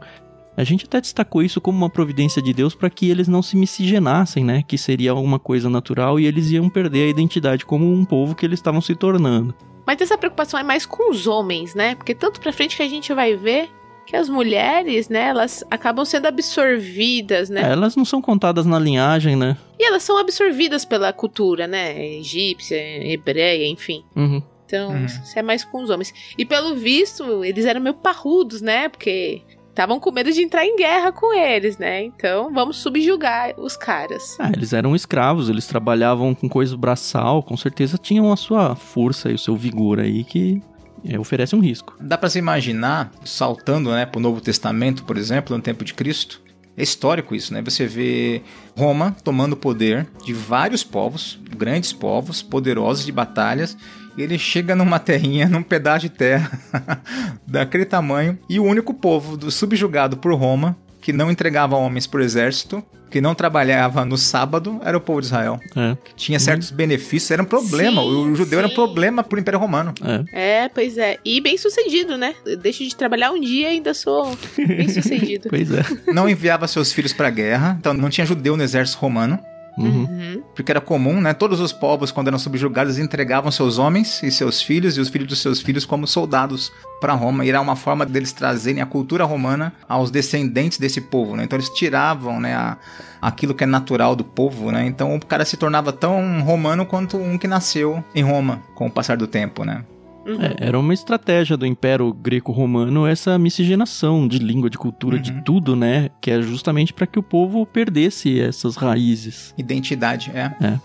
a 0.58 0.63
gente 0.63 0.86
até 0.86 0.99
destacou 0.99 1.43
isso 1.43 1.62
como 1.62 1.78
uma 1.78 1.89
providência 1.89 2.41
de 2.41 2.52
Deus 2.52 2.73
para 2.73 2.89
que 2.89 3.10
eles 3.10 3.28
não 3.28 3.41
se 3.41 3.56
miscigenassem, 3.56 4.43
né? 4.43 4.63
Que 4.67 4.78
seria 4.78 5.13
uma 5.13 5.38
coisa 5.39 5.69
natural 5.69 6.19
e 6.19 6.25
eles 6.25 6.49
iam 6.52 6.67
perder 6.69 7.06
a 7.06 7.10
identidade 7.10 7.65
como 7.65 7.91
um 7.93 8.04
povo 8.04 8.34
que 8.36 8.45
eles 8.45 8.60
estavam 8.60 8.82
se 8.82 8.95
tornando. 8.95 9.54
Mas 9.86 10.02
essa 10.02 10.17
preocupação 10.17 10.60
é 10.60 10.63
mais 10.63 10.86
com 10.86 11.12
os 11.12 11.25
homens, 11.28 11.73
né? 11.75 11.95
Porque 11.95 12.13
tanto 12.15 12.39
pra 12.39 12.52
frente 12.52 12.75
que 12.78 12.84
a 12.84 12.89
gente 12.89 13.13
vai 13.13 13.36
ver 13.36 13.69
que 14.10 14.15
as 14.15 14.28
mulheres, 14.28 15.08
né, 15.08 15.28
elas 15.28 15.63
acabam 15.69 16.04
sendo 16.04 16.26
absorvidas, 16.26 17.48
né? 17.48 17.62
É, 17.62 17.72
elas 17.74 17.95
não 17.95 18.04
são 18.04 18.19
contadas 18.19 18.65
na 18.65 18.80
linhagem, 18.80 19.36
né? 19.36 19.56
E 19.78 19.86
elas 19.86 20.02
são 20.02 20.17
absorvidas 20.17 20.84
pela 20.84 21.13
cultura, 21.13 21.67
né? 21.67 21.95
Egípcia, 22.17 22.76
hebreia, 23.08 23.67
enfim. 23.67 24.04
Uhum. 24.15 24.41
Então, 24.65 24.91
Uhum. 24.91 25.06
isso 25.06 25.38
é 25.38 25.43
mais 25.43 25.63
com 25.63 25.84
os 25.84 25.91
homens. 25.91 26.12
E 26.38 26.43
pelo 26.43 26.76
visto, 26.76 27.43
eles 27.43 27.65
eram 27.65 27.82
meio 27.82 27.93
parrudos, 27.93 28.62
né? 28.63 28.89
Porque 28.89 29.41
estavam 29.69 30.00
com 30.00 30.12
medo 30.12 30.32
de 30.32 30.41
entrar 30.41 30.65
em 30.65 30.76
guerra 30.76 31.12
com 31.12 31.32
eles, 31.32 31.78
né? 31.78 32.04
Então, 32.04 32.52
vamos 32.52 32.78
subjugar 32.78 33.54
os 33.60 33.78
caras. 33.78 34.36
Ah, 34.39 34.52
eles 34.56 34.74
eram 34.74 34.95
escravos, 34.95 35.50
eles 35.50 35.67
trabalhavam 35.67 36.34
com 36.34 36.50
coisa 36.50 36.76
braçal, 36.76 37.43
com 37.43 37.56
certeza 37.56 37.95
tinham 37.98 38.32
a 38.32 38.36
sua 38.36 38.76
força 38.76 39.30
e 39.30 39.36
o 39.36 39.39
seu 39.39 39.56
vigor 39.56 40.00
aí 40.00 40.24
que 40.24 40.62
é, 41.04 41.20
oferece 41.20 41.56
um 41.56 41.60
risco. 41.60 41.96
Dá 42.00 42.18
pra 42.18 42.30
se 42.30 42.40
imaginar, 42.40 43.12
saltando 43.24 43.92
né, 43.92 44.06
pro 44.06 44.20
Novo 44.20 44.42
Testamento, 44.42 45.04
por 45.04 45.18
exemplo, 45.18 45.56
no 45.56 45.62
tempo 45.62 45.84
de 45.84 45.94
Cristo. 45.94 46.42
É 46.78 46.84
histórico 46.84 47.36
isso, 47.36 47.54
né? 47.54 47.62
Você 47.62 47.86
vê 47.86 48.42
Roma 48.78 49.16
tomando 49.24 49.58
poder 49.58 50.08
de 50.24 50.34
vários 50.34 50.84
povos, 50.84 51.38
grandes 51.58 51.92
povos, 51.92 52.42
poderosos 52.42 53.06
de 53.06 53.12
batalhas, 53.12 53.78
e 54.16 54.22
ele 54.22 54.38
chega 54.38 54.76
numa 54.76 54.98
terrinha, 55.00 55.50
num 55.50 55.64
pedaço 55.64 56.02
de 56.02 56.10
terra 56.10 56.52
daquele 57.46 57.86
tamanho, 57.86 58.40
e 58.50 58.60
o 58.60 58.64
único 58.64 58.94
povo 58.94 59.36
do, 59.36 59.52
subjugado 59.52 60.18
por 60.18 60.34
Roma, 60.34 60.78
que 61.02 61.12
não 61.12 61.30
entregava 61.30 61.76
homens 61.76 62.08
pro 62.08 62.24
exército, 62.24 62.84
que 63.10 63.19
não 63.22 63.34
trabalhava 63.36 64.06
no 64.06 64.17
sábado, 64.17 64.80
era 64.84 64.98
o 64.98 65.02
povo 65.02 65.19
de 65.22 65.28
Israel. 65.28 65.60
É, 65.76 65.95
Que 66.04 66.15
tinha 66.15 66.39
certos 66.39 66.72
benefícios, 66.72 67.32
era 67.32 67.41
um 67.41 67.45
problema. 67.45 68.02
Sim, 68.02 68.32
o 68.32 68.36
judeu 68.36 68.60
era 68.60 68.67
um 68.67 68.69
sim. 68.69 68.76
problema 68.76 69.24
pro 69.24 69.39
Império 69.39 69.60
Romano. 69.60 69.93
é. 70.34 70.60
É, 70.60 70.69
pois 70.69 70.98
é. 70.98 71.17
E 71.24 71.41
bem 71.41 71.58
sucedido, 71.58 72.17
né? 72.17 72.36
Eu 72.45 72.58
deixo 72.58 72.84
de 72.84 72.95
trabalhar 72.95 73.32
um 73.32 73.39
dia 73.39 73.72
e 73.72 73.76
ainda 73.76 73.93
sou 73.93 74.38
bem 74.58 74.88
sucedido. 74.89 75.50
Pois 75.50 75.72
é. 75.72 75.84
não 76.13 76.28
enviava 76.30 76.67
seus 76.67 76.91
filhos 76.91 77.13
pra 77.13 77.30
guerra, 77.30 77.78
então 77.80 77.93
não 77.93 78.10
tinha 78.10 78.26
judeu 78.26 78.56
no 78.56 78.63
exército 78.63 79.00
romano, 79.00 79.39
Uhum. 79.84 80.04
Uhum. 80.04 80.44
porque 80.56 80.72
era 80.72 80.82
comum, 80.82 81.22
né? 81.22 81.34
Todos 81.34 81.60
os 81.60 81.72
povos, 81.72 82.12
quando 82.12 82.28
eram 82.28 82.38
subjugados, 82.39 82.98
entregavam 83.00 83.50
seus 83.52 83.78
homens 83.78 84.22
e 84.24 84.30
seus 84.32 84.62
filhos 84.62 84.98
e 84.98 85.00
os 85.02 85.10
filhos 85.10 85.28
dos 85.28 85.39
seus 85.42 85.62
filhos 85.62 85.86
como 85.86 86.06
soldados 86.06 86.72
para 87.00 87.13
Roma. 87.13 87.46
E 87.46 87.50
era 87.50 87.62
uma 87.62 87.76
forma 87.76 88.06
deles 88.06 88.34
trazerem 88.34 88.82
a 88.82 88.86
cultura 88.86 89.24
romana 89.24 89.74
aos 89.88 90.12
descendentes 90.12 90.78
desse 90.78 91.00
povo, 91.02 91.36
né? 91.36 91.44
Então 91.46 91.58
eles 91.58 91.70
tiravam, 91.70 92.39
né, 92.39 92.54
a- 92.54 92.78
aquilo 93.22 93.54
que 93.54 93.63
é 93.63 93.68
natural 93.68 94.15
do 94.15 94.24
povo, 94.24 94.72
né? 94.72 94.86
Então 94.86 95.15
o 95.15 95.26
cara 95.26 95.46
se 95.46 95.56
tornava 95.58 95.92
tão 95.94 96.42
romano 96.42 96.86
quanto 96.86 97.18
um 97.18 97.38
que 97.38 97.48
nasceu 97.48 98.04
em 98.13 98.22
Roma 98.24 98.62
com 98.76 98.88
o 98.88 98.92
passar 98.92 99.15
do 99.18 99.28
tempo, 99.28 99.63
né? 99.63 99.84
Uhum. 100.30 100.42
É, 100.42 100.56
era 100.60 100.80
uma 100.80 100.94
estratégia 100.94 101.58
do 101.58 101.65
Império 101.65 102.13
Greco-Romano 102.13 103.06
essa 103.08 103.38
miscigenação 103.39 104.28
de 104.28 104.38
língua, 104.39 104.70
de 104.70 104.78
cultura, 104.78 105.18
de 105.20 105.32
Uhum. 105.32 105.42
tudo, 105.42 105.76
né? 105.76 106.10
Que 106.22 106.32
é 106.32 106.42
justamente 106.42 106.94
para 106.94 107.08
que 107.08 107.18
o 107.18 107.24
povo 107.24 107.65
perdesse 107.65 108.39
essas 108.39 108.76
raízes. 108.76 109.54
Identidade, 109.58 110.32
é. 110.34 110.54
É. 110.62 110.80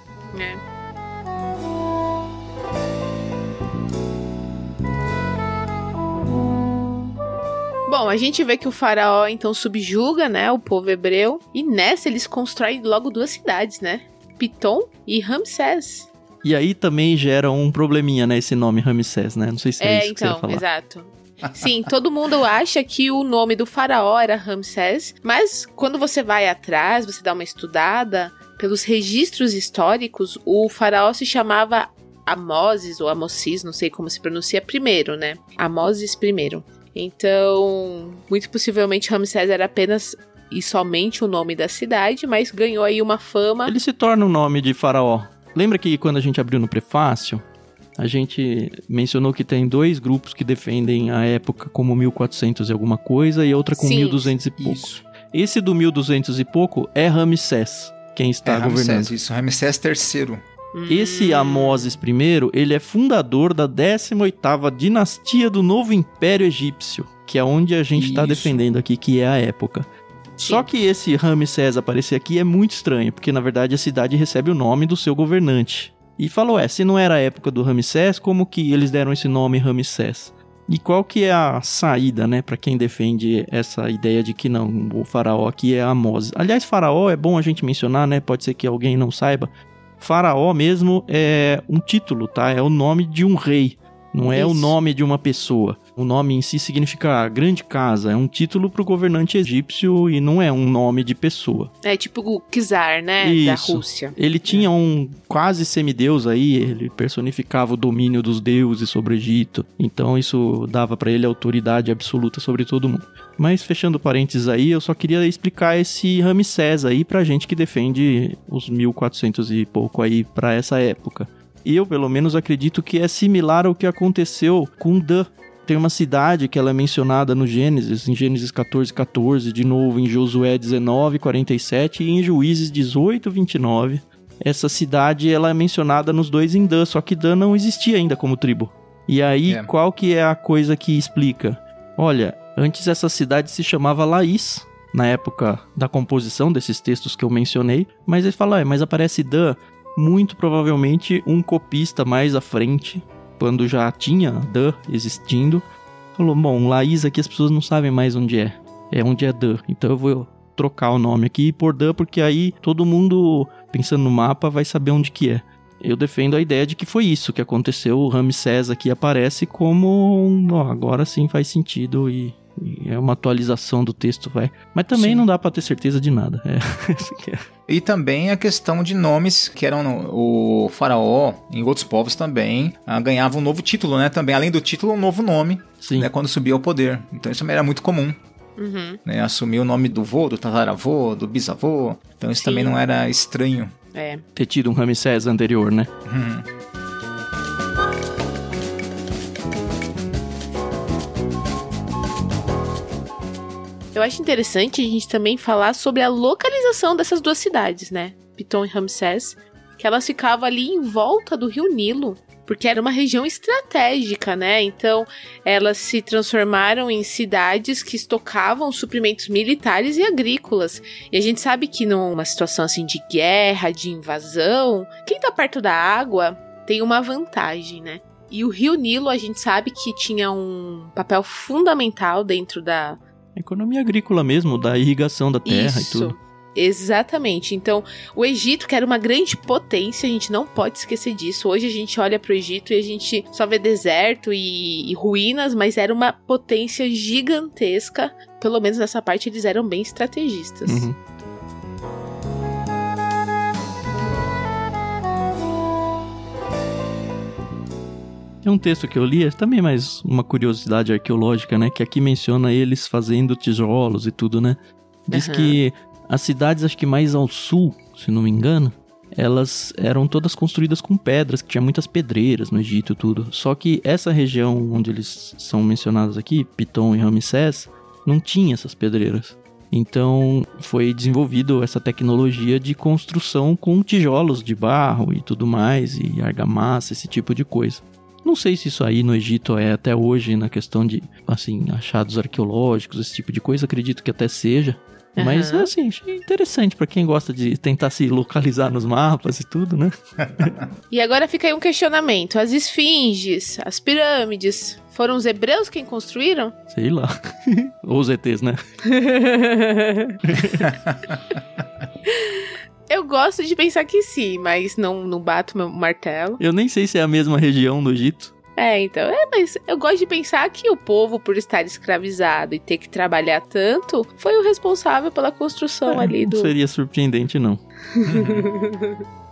Bom, 7.89 8.09
a 8.09 8.17
gente 8.17 8.43
vê 8.43 8.57
que 8.57 8.67
o 8.67 8.73
faraó 8.73 9.27
então 9.29 9.55
subjuga, 9.55 10.29
né, 10.29 10.51
o 10.51 10.59
povo 10.59 10.91
hebreu, 10.91 11.39
e 11.55 11.63
nessa 11.63 12.09
eles 12.09 12.27
constroem 12.27 12.83
logo 12.83 13.09
duas 13.09 13.31
cidades, 13.31 13.81
né? 13.81 14.01
Pitom 14.37 14.89
e 15.07 15.21
Ramsés. 15.21 16.11
E 16.45 16.55
aí 16.55 16.75
também 16.75 17.17
gera 17.17 17.51
um 17.51 17.73
probleminha, 17.73 18.27
né? 18.27 18.39
Esse 18.39 18.55
nome 18.55 18.81
Ramsés, 18.81 19.35
né? 19.35 19.47
Não 19.47 19.59
sei 19.59 19.73
se 19.73 19.83
é, 19.83 19.87
É, 19.87 20.05
isso 20.05 20.15
que 20.15 20.21
você 20.21 20.27
então, 20.27 20.41
falar. 20.41 20.53
exato. 20.53 21.05
Sim, 21.53 21.83
todo 21.83 22.11
mundo 22.11 22.45
acha 22.45 22.83
que 22.85 23.11
o 23.11 23.25
nome 23.25 23.57
do 23.57 23.67
faraó 23.67 24.19
era 24.19 24.37
Ramsés, 24.37 25.15
mas 25.23 25.67
quando 25.67 25.99
você 25.99 26.23
vai 26.23 26.49
atrás, 26.49 27.05
você 27.05 27.23
dá 27.23 27.33
uma 27.33 27.43
estudada, 27.43 28.33
pelos 28.59 28.85
registros 28.85 29.53
históricos, 29.53 30.39
o 30.45 30.69
faraó 30.69 31.13
se 31.13 31.27
chamava 31.27 31.89
Amoses 32.25 33.01
ou 33.01 33.09
Amosis, 33.09 33.65
não 33.65 33.73
sei 33.73 33.91
como 33.91 34.09
se 34.09 34.21
pronuncia 34.21 34.61
primeiro, 34.63 35.17
né? 35.17 35.35
Amoses 35.59 36.15
primeiro. 36.15 36.65
Então, 36.95 38.15
muito 38.31 38.49
possivelmente 38.49 39.11
Ramsés 39.11 39.51
era 39.51 39.65
apenas 39.65 40.17
e 40.51 40.63
somente 40.63 41.25
o 41.25 41.29
nome 41.29 41.57
da 41.57 41.69
cidade, 41.69 42.27
mas 42.27 42.51
ganhou 42.51 42.85
aí 42.85 43.03
uma 43.03 43.19
fama. 43.19 43.67
Ele 43.67 43.81
se 43.81 43.93
torna 43.93 44.25
o 44.25 44.29
nome 44.29 44.61
de 44.61 44.73
faraó. 44.73 45.23
Lembra 45.55 45.79
que 45.79 45.97
quando 45.97 46.17
a 46.17 46.21
gente 46.21 46.41
abriu 46.41 46.59
no 46.59 46.69
prefácio, 46.69 47.41
a 47.97 48.07
gente 48.07 48.73
mencionou 48.89 49.33
que 49.33 49.45
tem 49.45 49.69
dois 49.69 49.99
grupos 49.99 50.35
que 50.35 50.43
defendem 50.43 51.11
a 51.11 51.25
época 51.25 51.69
como 51.69 51.95
1400 51.95 52.69
e 52.69 52.73
alguma 52.73 52.97
coisa 52.99 53.47
e 53.47 53.55
outra 53.55 53.77
com 53.77 53.87
Sim. 53.87 53.99
1200 53.99 54.47
e 54.47 54.51
pouco. 54.51 54.73
Isso. 54.73 55.05
Esse 55.33 55.61
do 55.61 55.75
1200 55.75 56.39
e 56.39 56.45
pouco 56.45 56.89
é 56.95 57.07
Ramsés, 57.07 57.93
quem 58.15 58.31
está 58.31 58.55
é 58.55 58.61
governando. 58.61 58.97
Ramsés, 58.97 59.11
isso. 59.11 59.33
Ramsés 59.33 59.81
III. 59.85 60.39
Hum, 60.75 60.87
Esse 60.91 61.33
Amoses 61.33 61.95
I, 61.95 62.51
ele 62.53 62.75
é 62.75 62.81
fundador 62.81 63.55
da 63.55 63.69
18ª 63.69 64.77
dinastia 64.77 65.49
do 65.49 65.63
novo 65.63 65.93
Império 65.93 66.47
Egípcio, 66.47 67.07
que 67.27 67.39
é 67.39 67.45
onde 67.45 67.77
a 67.77 67.83
gente 67.85 68.09
está 68.09 68.27
defendendo 68.27 68.77
aqui, 68.77 68.97
que 68.97 69.21
é 69.21 69.27
a 69.29 69.37
época. 69.37 69.87
Só 70.37 70.63
que 70.63 70.79
esse 70.79 71.15
Ramsés 71.17 71.77
aparecer 71.77 72.17
aqui 72.17 72.39
é 72.39 72.45
muito 72.45 72.73
estranho, 72.73 73.13
porque 73.13 73.33
na 73.33 73.41
verdade 73.41 73.75
a 73.75 73.79
cidade 73.79 74.17
recebe 74.17 74.51
o 74.51 74.55
nome 74.55 74.87
do 74.87 74.97
seu 74.97 75.15
governante. 75.15 75.95
E 76.19 76.29
falou, 76.29 76.59
é, 76.59 76.69
se 76.69 76.85
não 76.85 76.99
era 76.99 77.15
a 77.15 77.19
época 77.19 77.51
do 77.51 77.63
Ramsés, 77.63 78.19
como 78.19 78.47
que 78.47 78.73
eles 78.73 78.91
deram 78.91 79.13
esse 79.13 79.27
nome 79.27 79.59
Ramsés? 79.59 80.33
E 80.69 80.79
qual 80.79 81.05
que 81.05 81.25
é 81.25 81.33
a 81.33 81.61
saída, 81.61 82.27
né, 82.27 82.41
para 82.41 82.57
quem 82.57 82.77
defende 82.77 83.45
essa 83.51 83.91
ideia 83.91 84.23
de 84.23 84.33
que 84.33 84.49
não, 84.49 84.89
o 84.95 85.05
faraó 85.05 85.47
aqui 85.47 85.75
é 85.75 85.83
Amoses? 85.83 86.33
Aliás, 86.35 86.65
faraó 86.65 87.11
é 87.11 87.17
bom 87.17 87.37
a 87.37 87.43
gente 87.43 87.65
mencionar, 87.65 88.07
né? 88.07 88.19
Pode 88.19 88.45
ser 88.45 88.55
que 88.55 88.67
alguém 88.67 88.97
não 88.97 89.11
saiba. 89.11 89.51
Faraó 89.99 90.53
mesmo 90.55 91.05
é 91.07 91.63
um 91.69 91.79
título, 91.79 92.27
tá? 92.27 92.51
É 92.51 92.63
o 92.63 92.71
nome 92.71 93.07
de 93.07 93.25
um 93.25 93.35
rei, 93.35 93.77
não 94.13 94.33
é 94.33 94.45
o 94.45 94.55
nome 94.55 94.95
de 94.95 95.05
uma 95.05 95.19
pessoa. 95.19 95.77
O 95.97 96.05
nome 96.05 96.35
em 96.35 96.43
si 96.43 96.59
significa 96.59 97.29
grande 97.29 97.63
casa, 97.63 98.11
é 98.11 98.17
um 98.17 98.27
título 98.27 98.69
para 98.69 98.83
o 98.83 98.85
governante 98.85 99.39
egípcio 99.39 100.11
e 100.11 100.21
não 100.21 100.43
é 100.43 100.51
um 100.51 100.69
nome 100.69 101.05
de 101.05 101.15
pessoa. 101.15 101.71
É 101.85 101.97
tipo 101.97 102.21
o 102.21 102.43
Czar, 102.51 103.03
né? 103.03 103.27
Da 103.27 103.55
Isso. 103.55 103.75
Rússia. 103.75 104.13
Ele 104.17 104.39
tinha 104.41 104.71
um 104.71 105.09
quase 105.29 105.65
semideus 105.65 106.27
aí, 106.27 106.55
ele 106.57 106.91
personificava 106.91 107.75
o 107.75 107.77
domínio 107.77 108.23
dos 108.23 108.41
deuses 108.41 108.91
sobre 108.91 109.15
o 109.15 109.17
Egito. 109.17 109.65
Então 109.79 110.19
isso 110.19 110.67
dava 110.69 110.97
para 110.97 111.13
ele 111.13 111.27
autoridade 111.27 111.93
absoluta 111.93 112.41
sobre 112.41 112.65
todo 112.65 112.89
mundo. 112.89 113.07
Mas 113.39 113.63
fechando 113.63 114.01
parênteses 114.01 114.49
aí, 114.49 114.71
eu 114.71 114.81
só 114.81 114.95
queria 114.95 115.25
explicar 115.27 115.79
esse 115.79 116.21
Ramsés 116.21 116.85
aí 116.85 117.05
pra 117.05 117.25
gente 117.25 117.47
que 117.47 117.55
defende 117.55 118.37
os 118.49 118.69
1400 118.69 119.51
e 119.51 119.65
pouco 119.65 120.03
aí 120.03 120.25
pra 120.25 120.55
essa 120.55 120.81
época. 120.81 121.29
Eu, 121.65 121.87
pelo 121.87 122.09
menos, 122.09 122.37
acredito 122.37 122.83
que 122.83 122.99
é 122.99 123.09
similar 123.09 123.65
ao 123.65 123.75
que 123.75 123.87
aconteceu 123.87 124.69
com 124.79 124.99
Dan. 124.99 125.25
Tem 125.67 125.77
uma 125.77 125.89
cidade 125.89 126.47
que 126.47 126.59
ela 126.59 126.71
é 126.71 126.73
mencionada 126.75 127.35
no 127.35 127.47
Gênesis, 127.47 128.07
em 128.07 128.15
Gênesis 128.15 128.51
14, 128.51 128.93
14, 128.93 129.51
de 129.53 129.65
novo 129.65 129.99
em 129.99 130.07
Josué 130.07 130.59
19, 130.59 131.19
47 131.19 132.03
e 132.05 132.11
em 132.11 132.23
Juízes 132.23 132.71
18, 132.71 133.31
29. 133.31 134.01
Essa 134.41 134.69
cidade 134.69 135.33
ela 135.33 135.49
é 135.49 135.55
mencionada 135.55 136.13
nos 136.13 136.29
dois 136.29 136.55
em 136.55 136.67
Dan, 136.67 136.85
só 136.85 137.01
que 137.01 137.15
Dan 137.17 137.37
não 137.37 137.57
existia 137.57 137.97
ainda 137.97 138.15
como 138.15 138.37
tribo. 138.37 138.71
E 139.09 139.23
aí, 139.23 139.55
É. 139.55 139.63
qual 139.63 139.91
que 139.93 140.13
é 140.15 140.23
a 140.25 140.35
coisa 140.35 140.77
que 140.77 140.99
explica? 140.99 141.59
Olha, 141.97 142.37
antes 142.59 142.87
essa 142.87 143.09
cidade 143.09 143.51
se 143.51 143.63
chamava 143.63 144.05
Laís, 144.05 144.61
na 144.93 145.07
época 145.07 145.59
da 145.77 145.89
composição 145.89 146.53
desses 146.53 146.81
textos 146.81 147.17
que 147.17 147.25
eu 147.25 147.31
mencionei, 147.31 147.87
mas 148.07 148.25
ele 148.25 148.33
fala, 148.33 148.61
"Ah, 148.61 148.65
mas 148.65 148.83
aparece 148.83 149.23
Dan, 149.23 149.55
muito 149.97 150.37
provavelmente 150.37 151.23
um 151.27 151.41
copista 151.41 152.05
mais 152.05 152.35
à 152.35 152.41
frente, 152.41 153.03
quando 153.39 153.69
já 153.69 153.91
tinha 153.93 154.31
Dan 154.31 154.73
existindo, 154.91 155.63
falou, 156.17 156.35
bom, 156.35 156.69
Laís 156.69 157.05
aqui 157.05 157.21
as 157.21 157.29
pessoas 157.29 157.51
não 157.51 157.61
sabem 157.61 157.91
mais 157.91 158.17
onde 158.17 158.39
é, 158.39 158.53
é 158.91 159.03
onde 159.03 159.25
é 159.25 159.33
Dan, 159.33 159.59
então 159.69 159.91
eu 159.91 159.97
vou 159.97 160.29
trocar 160.57 160.91
o 160.91 160.99
nome 160.99 161.27
aqui 161.27 161.53
por 161.53 161.73
Dan, 161.73 161.93
porque 161.95 162.21
aí 162.21 162.53
todo 162.63 162.87
mundo, 162.87 163.47
pensando 163.73 164.05
no 164.05 164.11
mapa, 164.11 164.49
vai 164.49 164.65
saber 164.65 164.93
onde 164.93 165.11
que 165.11 165.31
é. 165.31 165.43
eu 165.81 165.97
defendo 165.97 166.37
a 166.37 166.41
ideia 166.41 166.67
de 166.67 166.77
que 166.77 166.87
foi 166.87 167.05
isso 167.05 167.33
que 167.33 167.43
aconteceu. 167.43 167.99
O 167.99 168.09
Ramsés 168.09 168.71
aqui 168.71 168.91
aparece 168.91 169.47
como 169.47 170.49
agora 170.71 171.05
sim 171.05 171.29
faz 171.29 171.49
sentido 171.49 172.09
e 172.09 172.33
é 172.87 172.99
uma 172.99 173.13
atualização 173.15 173.85
do 173.85 173.93
texto, 173.93 174.31
vai. 174.31 174.51
Mas 174.75 174.87
também 174.87 175.11
Sim. 175.11 175.15
não 175.17 175.27
dá 175.27 175.39
pra 175.39 175.51
ter 175.51 175.61
certeza 175.63 176.01
de 176.01 176.11
nada. 176.11 176.41
É, 176.45 176.59
é. 177.33 177.39
E 177.69 177.81
também 177.81 178.31
a 178.31 178.37
questão 178.37 178.83
de 178.83 178.95
nomes 178.95 179.49
que 179.49 179.65
eram 179.65 179.83
no- 179.83 180.11
o 180.65 180.69
faraó, 180.69 181.33
em 181.51 181.63
outros 181.63 181.85
povos 181.85 182.15
também, 182.15 182.75
ah, 182.87 183.01
ganhava 183.01 183.39
um 183.39 183.41
novo 183.41 183.63
título, 183.63 183.99
né? 183.99 184.09
Também, 184.09 184.35
além 184.35 184.51
do 184.51 184.61
título, 184.61 184.93
um 184.93 184.99
novo 184.99 185.23
nome, 185.23 185.61
Sim. 185.81 186.01
né? 186.01 186.09
Quando 186.09 186.29
subia 186.29 186.53
ao 186.53 186.61
poder. 186.61 187.01
Então 187.13 187.33
isso 187.33 187.41
também 187.41 187.55
era 187.55 187.63
muito 187.63 187.81
comum, 187.83 188.15
Uhum. 188.59 188.99
né? 189.05 189.21
Assumir 189.23 189.59
o 189.61 189.65
nome 189.65 189.89
do 189.89 190.05
vô, 190.05 190.29
do 190.29 190.37
tataravô, 190.39 191.15
do 191.15 191.27
bisavô. 191.27 191.97
Então 192.17 192.31
isso 192.31 192.41
Sim. 192.43 192.45
também 192.51 192.65
não 192.65 192.79
era 192.79 193.09
estranho. 193.09 193.71
É. 193.95 194.19
Ter 194.35 194.45
tido 194.47 194.71
um 194.71 194.73
Ramsés 194.75 195.27
anterior, 195.27 195.71
né? 195.73 195.87
Uhum. 196.13 196.43
Eu 203.95 204.03
acho 204.03 204.21
interessante 204.21 204.81
a 204.81 204.85
gente 204.85 205.09
também 205.09 205.37
falar 205.37 205.73
sobre 205.73 206.03
a 206.03 206.09
localização 206.09 206.97
dessas 206.97 207.21
duas 207.21 207.39
cidades, 207.39 207.93
né? 207.93 208.13
Piton 208.37 208.65
e 208.65 208.69
Ramsés, 208.69 209.37
que 209.79 209.87
elas 209.87 210.05
ficavam 210.05 210.47
ali 210.47 210.67
em 210.67 210.81
volta 210.83 211.37
do 211.37 211.47
Rio 211.47 211.73
Nilo, 211.73 212.17
porque 212.45 212.67
era 212.67 212.81
uma 212.81 212.91
região 212.91 213.25
estratégica, 213.25 214.35
né? 214.35 214.61
Então, 214.65 215.07
elas 215.45 215.79
se 215.79 216.03
transformaram 216.03 216.91
em 216.91 217.05
cidades 217.05 217.85
que 217.85 217.95
estocavam 217.95 218.73
suprimentos 218.73 219.29
militares 219.29 219.97
e 219.97 220.03
agrícolas. 220.03 220.83
E 221.13 221.17
a 221.17 221.21
gente 221.21 221.41
sabe 221.41 221.69
que 221.69 221.87
numa 221.87 222.25
situação 222.25 222.65
assim 222.65 222.85
de 222.85 223.01
guerra, 223.09 223.71
de 223.71 223.91
invasão, 223.91 224.85
quem 225.07 225.21
tá 225.21 225.31
perto 225.31 225.61
da 225.61 225.73
água 225.73 226.37
tem 226.67 226.83
uma 226.83 227.01
vantagem, 227.01 227.81
né? 227.81 228.01
E 228.29 228.45
o 228.45 228.49
Rio 228.49 228.75
Nilo, 228.75 229.09
a 229.09 229.17
gente 229.17 229.39
sabe 229.39 229.71
que 229.71 229.95
tinha 229.95 230.33
um 230.33 230.91
papel 230.97 231.23
fundamental 231.23 232.25
dentro 232.25 232.61
da, 232.61 232.99
Economia 233.37 233.81
agrícola 233.81 234.23
mesmo, 234.23 234.57
da 234.57 234.79
irrigação 234.79 235.31
da 235.31 235.41
terra 235.41 235.81
isso. 235.81 235.99
e 235.99 236.01
tudo. 236.01 236.25
Exatamente. 236.57 237.55
Então, 237.55 237.83
o 238.15 238.25
Egito, 238.25 238.69
que 238.69 238.75
era 238.75 238.87
uma 238.87 238.99
grande 238.99 239.37
potência, 239.37 240.09
a 240.09 240.13
gente 240.13 240.31
não 240.31 240.47
pode 240.47 240.79
esquecer 240.79 241.15
disso. 241.15 241.49
Hoje 241.49 241.67
a 241.67 241.71
gente 241.71 241.99
olha 241.99 242.19
para 242.19 242.33
o 242.33 242.35
Egito 242.35 242.73
e 242.73 242.79
a 242.79 242.83
gente 242.83 243.25
só 243.33 243.47
vê 243.47 243.59
deserto 243.59 244.33
e, 244.33 244.91
e 244.91 244.95
ruínas, 244.95 245.55
mas 245.55 245.77
era 245.77 245.93
uma 245.93 246.13
potência 246.13 246.89
gigantesca. 246.89 248.15
Pelo 248.41 248.61
menos 248.61 248.79
nessa 248.79 249.03
parte 249.03 249.29
eles 249.29 249.45
eram 249.45 249.67
bem 249.67 249.83
estrategistas. 249.83 250.71
Uhum. 250.71 250.95
Tem 258.45 258.53
um 258.53 258.59
texto 258.59 258.87
que 258.87 258.99
eu 258.99 259.07
li, 259.07 259.25
é 259.25 259.31
também 259.31 259.63
mais 259.63 260.03
uma 260.03 260.23
curiosidade 260.23 260.93
arqueológica, 260.93 261.57
né? 261.57 261.71
Que 261.71 261.83
aqui 261.83 261.99
menciona 261.99 262.53
eles 262.53 262.87
fazendo 262.87 263.35
tijolos 263.35 264.07
e 264.07 264.11
tudo, 264.11 264.39
né? 264.39 264.55
Diz 265.09 265.31
Aham. 265.31 265.37
que 265.39 265.73
as 266.11 266.21
cidades, 266.21 266.63
acho 266.63 266.77
que 266.77 266.85
mais 266.85 267.15
ao 267.15 267.27
sul, 267.27 267.75
se 267.97 268.11
não 268.11 268.21
me 268.21 268.29
engano, 268.29 268.71
elas 269.17 269.73
eram 269.79 270.07
todas 270.07 270.35
construídas 270.35 270.83
com 270.83 270.95
pedras, 270.95 271.41
que 271.41 271.49
tinha 271.49 271.63
muitas 271.63 271.87
pedreiras 271.87 272.51
no 272.51 272.61
Egito 272.61 272.93
e 272.93 272.97
tudo. 272.97 273.29
Só 273.31 273.55
que 273.55 273.81
essa 273.83 274.13
região 274.13 274.75
onde 274.75 274.91
eles 274.91 275.35
são 275.39 275.63
mencionados 275.63 276.19
aqui, 276.19 276.45
Piton 276.45 276.95
e 276.95 276.99
Ramsés, 276.99 277.67
não 278.07 278.21
tinha 278.21 278.53
essas 278.53 278.75
pedreiras. 278.75 279.39
Então 279.73 280.45
foi 280.61 280.93
desenvolvido 280.93 281.63
essa 281.63 281.81
tecnologia 281.81 282.61
de 282.61 282.75
construção 282.75 283.57
com 283.57 283.83
tijolos 283.83 284.43
de 284.43 284.55
barro 284.55 285.15
e 285.15 285.23
tudo 285.23 285.47
mais, 285.47 285.97
e 285.99 286.21
argamassa, 286.21 286.93
esse 286.93 287.09
tipo 287.09 287.35
de 287.35 287.43
coisa. 287.43 287.81
Não 288.25 288.35
sei 288.35 288.57
se 288.57 288.69
isso 288.69 288.83
aí 288.85 289.03
no 289.03 289.15
Egito 289.15 289.59
é 289.59 289.73
até 289.73 289.95
hoje 289.95 290.35
na 290.37 290.49
questão 290.49 290.87
de, 290.87 291.03
assim, 291.27 291.67
achados 291.71 292.19
arqueológicos, 292.19 292.99
esse 293.01 293.15
tipo 293.15 293.31
de 293.31 293.41
coisa, 293.41 293.67
acredito 293.67 294.03
que 294.03 294.11
até 294.11 294.27
seja. 294.29 294.77
Mas, 295.17 295.53
Aham. 295.53 295.63
assim, 295.63 295.87
achei 295.89 296.17
interessante 296.17 296.75
pra 296.75 296.89
quem 296.89 297.07
gosta 297.07 297.33
de 297.33 297.57
tentar 297.57 297.91
se 297.91 298.09
localizar 298.09 298.69
nos 298.69 298.85
mapas 298.85 299.39
e 299.39 299.45
tudo, 299.45 299.77
né? 299.77 299.93
E 300.91 301.01
agora 301.01 301.29
fica 301.29 301.47
aí 301.47 301.55
um 301.55 301.61
questionamento: 301.61 302.37
as 302.39 302.51
esfinges, 302.53 303.59
as 303.65 303.79
pirâmides, 303.79 304.77
foram 304.91 305.15
os 305.17 305.25
hebreus 305.27 305.69
quem 305.69 305.85
construíram? 305.85 306.53
Sei 306.69 306.91
lá. 306.91 307.09
Ou 307.85 308.01
os 308.01 308.09
ETs, 308.09 308.43
né? 308.43 308.57
Eu 312.89 313.03
gosto 313.05 313.43
de 313.43 313.57
pensar 313.57 313.85
que 313.85 314.03
sim, 314.03 314.39
mas 314.39 314.77
não, 314.77 315.05
não 315.05 315.21
bato 315.21 315.57
meu 315.57 315.69
martelo. 315.69 316.37
Eu 316.39 316.53
nem 316.53 316.69
sei 316.69 316.87
se 316.87 316.99
é 316.99 317.03
a 317.03 317.09
mesma 317.09 317.39
região 317.39 317.83
do 317.83 317.91
Egito. 317.91 318.35
É, 318.57 318.81
então, 318.81 319.03
é, 319.03 319.27
mas 319.33 319.59
eu 319.67 319.77
gosto 319.77 319.99
de 319.99 320.07
pensar 320.07 320.49
que 320.49 320.71
o 320.71 320.77
povo, 320.77 321.19
por 321.19 321.37
estar 321.37 321.63
escravizado 321.65 322.55
e 322.55 322.59
ter 322.61 322.79
que 322.79 322.89
trabalhar 322.89 323.41
tanto, 323.41 324.07
foi 324.17 324.37
o 324.39 324.45
responsável 324.45 325.11
pela 325.11 325.33
construção 325.33 326.01
É, 326.01 326.05
ali 326.05 326.23
não 326.23 326.31
do. 326.31 326.37
seria 326.41 326.69
surpreendente, 326.69 327.37
não. 327.39 327.59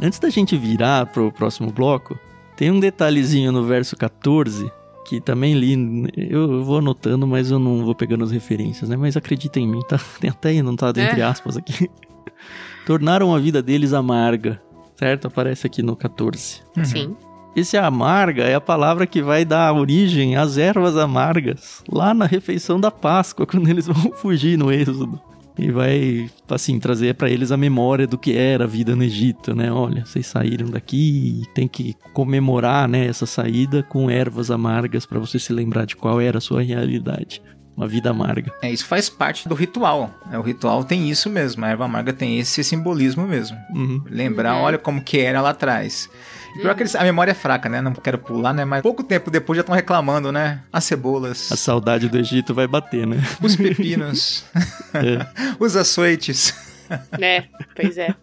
Antes 0.00 0.18
da 0.18 0.30
gente 0.30 0.56
virar 0.56 1.06
pro 1.06 1.32
próximo 1.32 1.72
bloco, 1.72 2.18
tem 2.56 2.70
um 2.70 2.78
detalhezinho 2.78 3.50
no 3.50 3.64
verso 3.64 3.96
14 3.96 4.70
que 5.08 5.20
também 5.20 5.54
li. 5.54 6.06
Eu 6.16 6.62
vou 6.64 6.78
anotando, 6.78 7.26
mas 7.26 7.50
eu 7.50 7.58
não 7.58 7.84
vou 7.84 7.94
pegando 7.94 8.24
as 8.24 8.30
referências, 8.30 8.88
né? 8.90 8.96
Mas 8.96 9.16
acredita 9.16 9.58
em 9.58 9.66
mim, 9.66 9.80
tá? 9.88 9.98
Tem 10.20 10.30
até 10.30 10.58
anotado 10.58 11.00
entre 11.00 11.20
É. 11.20 11.24
aspas 11.24 11.56
aqui. 11.56 11.88
Tornaram 12.86 13.34
a 13.34 13.38
vida 13.38 13.62
deles 13.62 13.92
amarga, 13.92 14.60
certo? 14.96 15.26
Aparece 15.26 15.66
aqui 15.66 15.82
no 15.82 15.94
14. 15.96 16.62
Sim. 16.84 17.16
Esse 17.56 17.76
amarga 17.76 18.44
é 18.44 18.54
a 18.54 18.60
palavra 18.60 19.06
que 19.06 19.20
vai 19.22 19.44
dar 19.44 19.72
origem 19.74 20.36
às 20.36 20.58
ervas 20.58 20.96
amargas, 20.96 21.82
lá 21.90 22.14
na 22.14 22.24
refeição 22.24 22.78
da 22.80 22.90
Páscoa, 22.90 23.44
quando 23.48 23.68
eles 23.68 23.86
vão 23.86 24.12
fugir 24.12 24.56
no 24.56 24.70
Êxodo. 24.72 25.20
E 25.58 25.70
vai, 25.72 26.30
assim, 26.48 26.78
trazer 26.78 27.14
pra 27.14 27.28
eles 27.28 27.50
a 27.50 27.56
memória 27.56 28.06
do 28.06 28.16
que 28.16 28.36
era 28.36 28.64
a 28.64 28.66
vida 28.66 28.94
no 28.94 29.02
Egito, 29.02 29.54
né? 29.56 29.72
Olha, 29.72 30.04
vocês 30.06 30.26
saíram 30.26 30.70
daqui 30.70 31.42
e 31.42 31.46
tem 31.54 31.66
que 31.66 31.94
comemorar, 32.12 32.88
né, 32.88 33.06
essa 33.06 33.26
saída 33.26 33.82
com 33.82 34.08
ervas 34.10 34.50
amargas 34.50 35.04
pra 35.04 35.18
você 35.18 35.38
se 35.38 35.52
lembrar 35.52 35.84
de 35.84 35.96
qual 35.96 36.20
era 36.20 36.38
a 36.38 36.40
sua 36.40 36.62
realidade. 36.62 37.42
Uma 37.76 37.86
vida 37.86 38.10
amarga. 38.10 38.52
É, 38.60 38.72
isso 38.72 38.84
faz 38.86 39.08
parte 39.08 39.48
do 39.48 39.54
ritual. 39.54 40.12
né? 40.28 40.36
O 40.36 40.42
ritual 40.42 40.82
tem 40.82 41.08
isso 41.08 41.30
mesmo. 41.30 41.64
A 41.64 41.68
erva 41.68 41.84
amarga 41.84 42.12
tem 42.12 42.36
esse 42.38 42.64
simbolismo 42.64 43.24
mesmo. 43.26 43.56
Uhum. 43.72 44.02
Lembrar, 44.10 44.56
Uhum. 44.56 44.62
olha 44.62 44.78
como 44.78 45.00
que 45.00 45.18
era 45.20 45.40
lá 45.40 45.50
atrás. 45.50 46.10
Pior 46.62 46.74
que 46.74 46.82
eles, 46.82 46.94
a 46.96 47.02
memória 47.02 47.32
é 47.32 47.34
fraca, 47.34 47.68
né? 47.68 47.80
Não 47.80 47.92
quero 47.92 48.18
pular, 48.18 48.52
né? 48.52 48.64
Mas 48.64 48.82
pouco 48.82 49.02
tempo 49.02 49.30
depois 49.30 49.56
já 49.56 49.60
estão 49.60 49.74
reclamando, 49.74 50.32
né? 50.32 50.60
As 50.72 50.84
cebolas, 50.84 51.52
A 51.52 51.56
saudade 51.56 52.08
do 52.08 52.18
Egito 52.18 52.54
vai 52.54 52.66
bater, 52.66 53.06
né? 53.06 53.22
os 53.40 53.54
pepinos, 53.56 54.44
É. 54.94 55.26
os 55.58 55.76
açoites, 55.76 56.54
É, 57.20 57.44
pois 57.76 57.98
é. 57.98 58.14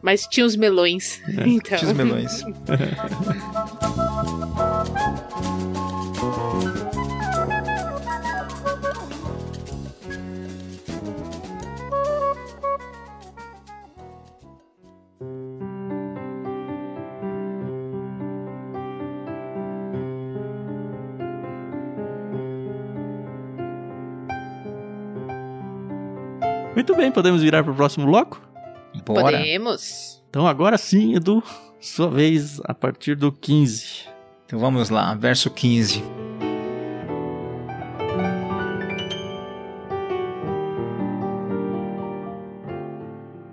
Mas 0.00 0.26
tinha 0.26 0.46
os 0.46 0.54
melões. 0.54 1.20
Então. 1.28 1.78
os 1.82 1.92
melões. 1.92 2.44
Muito 26.88 27.02
bem, 27.02 27.12
podemos 27.12 27.42
virar 27.42 27.62
pro 27.62 27.74
próximo 27.74 28.06
bloco? 28.06 28.40
Bora. 29.04 29.36
Podemos. 29.36 30.22
Então 30.30 30.46
agora 30.46 30.78
sim, 30.78 31.14
Edu, 31.14 31.42
sua 31.78 32.08
vez 32.08 32.62
a 32.64 32.72
partir 32.72 33.14
do 33.14 33.30
15. 33.30 34.06
Então 34.46 34.58
vamos 34.58 34.88
lá, 34.88 35.14
verso 35.14 35.50
15. 35.50 36.02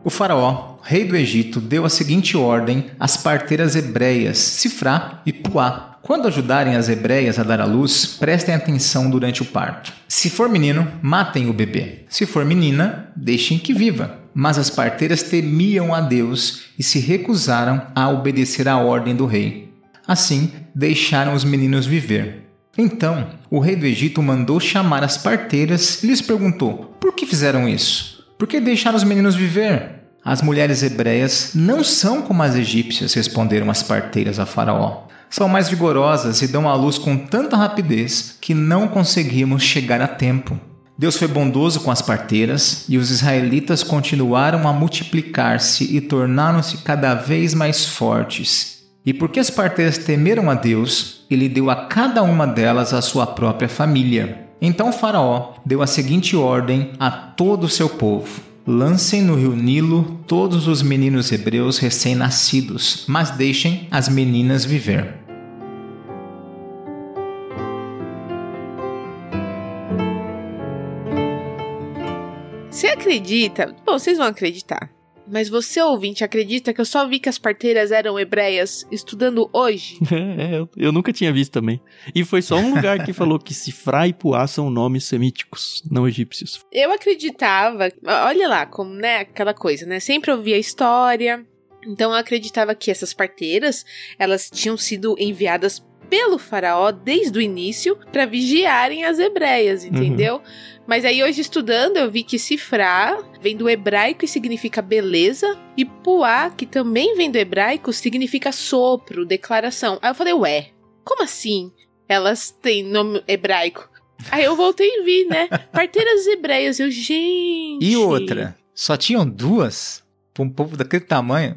O 0.06 0.12
faraó, 0.12 0.78
rei 0.84 1.04
do 1.04 1.16
Egito, 1.16 1.60
deu 1.60 1.84
a 1.84 1.90
seguinte 1.90 2.38
ordem 2.38 2.92
às 3.00 3.18
parteiras 3.18 3.76
hebreias, 3.76 4.38
Sifrá 4.38 5.24
e 5.26 5.34
Puá. 5.34 5.98
Quando 6.04 6.28
ajudarem 6.28 6.76
as 6.76 6.88
hebreias 6.88 7.40
a 7.40 7.44
dar 7.44 7.60
à 7.60 7.66
luz, 7.66 8.06
prestem 8.06 8.54
atenção 8.54 9.10
durante 9.10 9.42
o 9.42 9.46
parto. 9.46 9.92
Se 10.08 10.30
for 10.30 10.48
menino, 10.48 10.88
matem 11.02 11.50
o 11.50 11.54
bebê. 11.54 12.06
Se 12.08 12.28
for 12.28 12.46
menina, 12.46 13.10
deixem 13.16 13.58
que 13.58 13.74
viva. 13.74 14.20
Mas 14.32 14.60
as 14.60 14.70
parteiras 14.70 15.24
temiam 15.24 15.92
a 15.92 16.02
Deus 16.02 16.66
e 16.78 16.84
se 16.84 17.00
recusaram 17.00 17.82
a 17.96 18.08
obedecer 18.08 18.68
à 18.68 18.78
ordem 18.78 19.16
do 19.16 19.26
rei. 19.26 19.74
Assim, 20.08 20.52
deixaram 20.76 21.34
os 21.34 21.44
meninos 21.44 21.88
viver. 21.88 22.44
Então, 22.78 23.30
o 23.50 23.58
rei 23.58 23.76
do 23.76 23.88
Egito 23.88 24.22
mandou 24.22 24.60
chamar 24.60 25.04
as 25.04 25.18
parteiras 25.18 26.04
e 26.04 26.08
lhes 26.08 26.22
perguntou: 26.22 26.96
Por 27.00 27.16
que 27.16 27.26
fizeram 27.26 27.68
isso? 27.68 28.15
Por 28.38 28.48
que 28.48 28.60
deixaram 28.60 28.98
os 28.98 29.04
meninos 29.04 29.34
viver? 29.34 30.04
As 30.24 30.42
mulheres 30.42 30.84
hebreias 30.84 31.52
não 31.56 31.84
são 31.84 32.22
como 32.22 32.44
as 32.44 32.56
egípcias, 32.56 33.14
responderam 33.14 33.70
as 33.70 33.82
parteiras 33.82 34.40
a 34.40 34.46
Faraó. 34.46 35.04
São 35.30 35.48
mais 35.48 35.70
vigorosas 35.70 36.42
e 36.42 36.48
dão 36.48 36.68
à 36.68 36.76
luz 36.76 36.98
com 36.98 37.18
tanta 37.18 37.56
rapidez 37.56 38.38
que 38.42 38.54
não 38.54 38.88
conseguimos 38.88 39.64
chegar 39.64 40.02
a 40.02 40.08
tempo. 40.08 40.60
Deus 40.98 41.16
foi 41.16 41.28
bondoso 41.28 41.82
com 41.82 41.92
as 41.92 42.02
parteiras 42.02 42.86
e 42.90 42.98
os 42.98 43.10
israelitas 43.10 43.84
continuaram 43.84 44.68
a 44.68 44.74
multiplicar-se 44.74 45.96
e 45.96 46.02
tornaram-se 46.02 46.78
cada 46.80 47.14
vez 47.14 47.54
mais 47.54 47.86
fortes. 47.86 48.84
E 49.06 49.14
porque 49.14 49.40
as 49.40 49.50
parteiras 49.50 49.98
temeram 49.98 50.50
a 50.50 50.56
Deus, 50.56 51.26
ele 51.30 51.48
deu 51.48 51.70
a 51.70 51.86
cada 51.86 52.24
uma 52.24 52.48
delas 52.48 52.94
a 52.94 53.02
sua 53.02 53.28
própria 53.28 53.70
família. 53.70 54.45
Então 54.62 54.92
Faraó 54.92 55.54
deu 55.66 55.82
a 55.82 55.88
seguinte 55.88 56.36
ordem 56.36 56.92
a 57.00 57.12
todo 57.12 57.66
o 57.66 57.70
seu 57.70 57.90
povo: 57.90 58.42
Lancem 58.66 59.22
no 59.22 59.36
rio 59.36 59.56
Nilo 59.56 60.20
todos 60.26 60.68
os 60.68 60.82
meninos 60.82 61.32
hebreus 61.32 61.78
recém-nascidos, 61.78 63.06
mas 63.08 63.32
deixem 63.32 63.88
as 63.92 64.10
meninas 64.10 64.66
viver. 64.66 65.26
Você 72.72 72.88
acredita? 72.88 73.74
Bom, 73.86 73.98
vocês 73.98 74.18
vão 74.18 74.28
acreditar. 74.28 74.95
Mas 75.32 75.50
você, 75.50 75.82
ouvinte, 75.82 76.24
acredita 76.24 76.74
que 76.74 76.80
eu 76.80 76.86
só 76.86 77.08
vi 77.08 77.20
que 77.20 77.30
as 77.30 77.38
parteiras 77.38 77.92
eram 77.92 78.20
hebreias 78.20 78.86
estudando 78.92 79.50
hoje? 79.54 80.00
É, 80.38 80.58
eu, 80.58 80.70
eu 80.76 80.92
nunca 80.92 81.14
tinha 81.14 81.32
visto 81.32 81.52
também. 81.52 81.80
E 82.14 82.24
foi 82.24 82.42
só 82.42 82.56
um 82.58 82.76
lugar 82.76 83.06
que 83.06 83.14
falou 83.14 83.38
que 83.38 83.54
Sifra 83.54 84.08
e 84.08 84.14
Puá 84.14 84.48
são 84.48 84.70
nomes 84.70 85.04
semíticos, 85.06 85.84
não 85.90 86.08
egípcios. 86.08 86.62
Eu 86.72 86.92
acreditava, 86.92 87.90
olha 88.28 88.48
lá, 88.48 88.66
como, 88.66 88.94
né, 88.94 89.20
aquela 89.20 89.54
coisa, 89.54 89.86
né? 89.86 90.00
Sempre 90.00 90.32
ouvia 90.32 90.56
a 90.56 90.60
história. 90.60 91.46
Então 91.86 92.12
eu 92.12 92.18
acreditava 92.18 92.74
que 92.74 92.90
essas 92.90 93.14
parteiras, 93.14 93.86
elas 94.18 94.50
tinham 94.50 94.78
sido 94.78 95.16
enviadas 95.20 95.86
pelo 96.10 96.38
faraó 96.38 96.92
desde 96.92 97.38
o 97.38 97.42
início 97.42 97.98
para 98.12 98.26
vigiarem 98.26 99.04
as 99.06 99.20
hebreias, 99.20 99.84
entendeu? 99.84 100.36
Uhum. 100.36 100.42
Mas 100.88 101.04
aí 101.04 101.24
hoje 101.24 101.42
estudando 101.42 101.98
eu 101.98 102.12
vi 102.12 102.24
que 102.24 102.38
cifrar 102.38 103.18
vem 103.42 103.58
do 103.58 103.68
hebraico 103.70 104.24
e 104.24 104.28
significa 104.28 104.82
beleza 104.82 105.58
e 105.76 105.84
puá, 105.84 106.50
que 106.50 106.66
também 106.66 107.16
vem 107.16 107.32
do 107.32 107.38
hebraico, 107.38 107.92
significa 107.92 108.52
sopro, 108.52 109.26
declaração. 109.26 109.98
Aí 110.02 110.12
eu 110.12 110.16
falei, 110.16 110.34
ué, 110.34 110.70
como 111.04 111.24
assim? 111.24 111.72
Elas 112.08 112.52
têm 112.52 112.84
nome 112.84 113.24
hebraico. 113.28 113.90
Aí 114.32 114.44
eu 114.44 114.56
voltei 114.56 114.88
e 114.88 115.04
vi, 115.04 115.26
né? 115.26 115.48
Parteiras 115.72 116.26
hebreias. 116.28 116.80
Eu, 116.80 116.90
gente. 116.90 117.84
E 117.84 117.98
outra? 117.98 118.56
Só 118.74 118.96
tinham 118.96 119.28
duas? 119.28 120.04
Pra 120.34 120.44
um 120.44 120.50
povo 120.50 120.78
daquele 120.78 121.04
tamanho? 121.04 121.56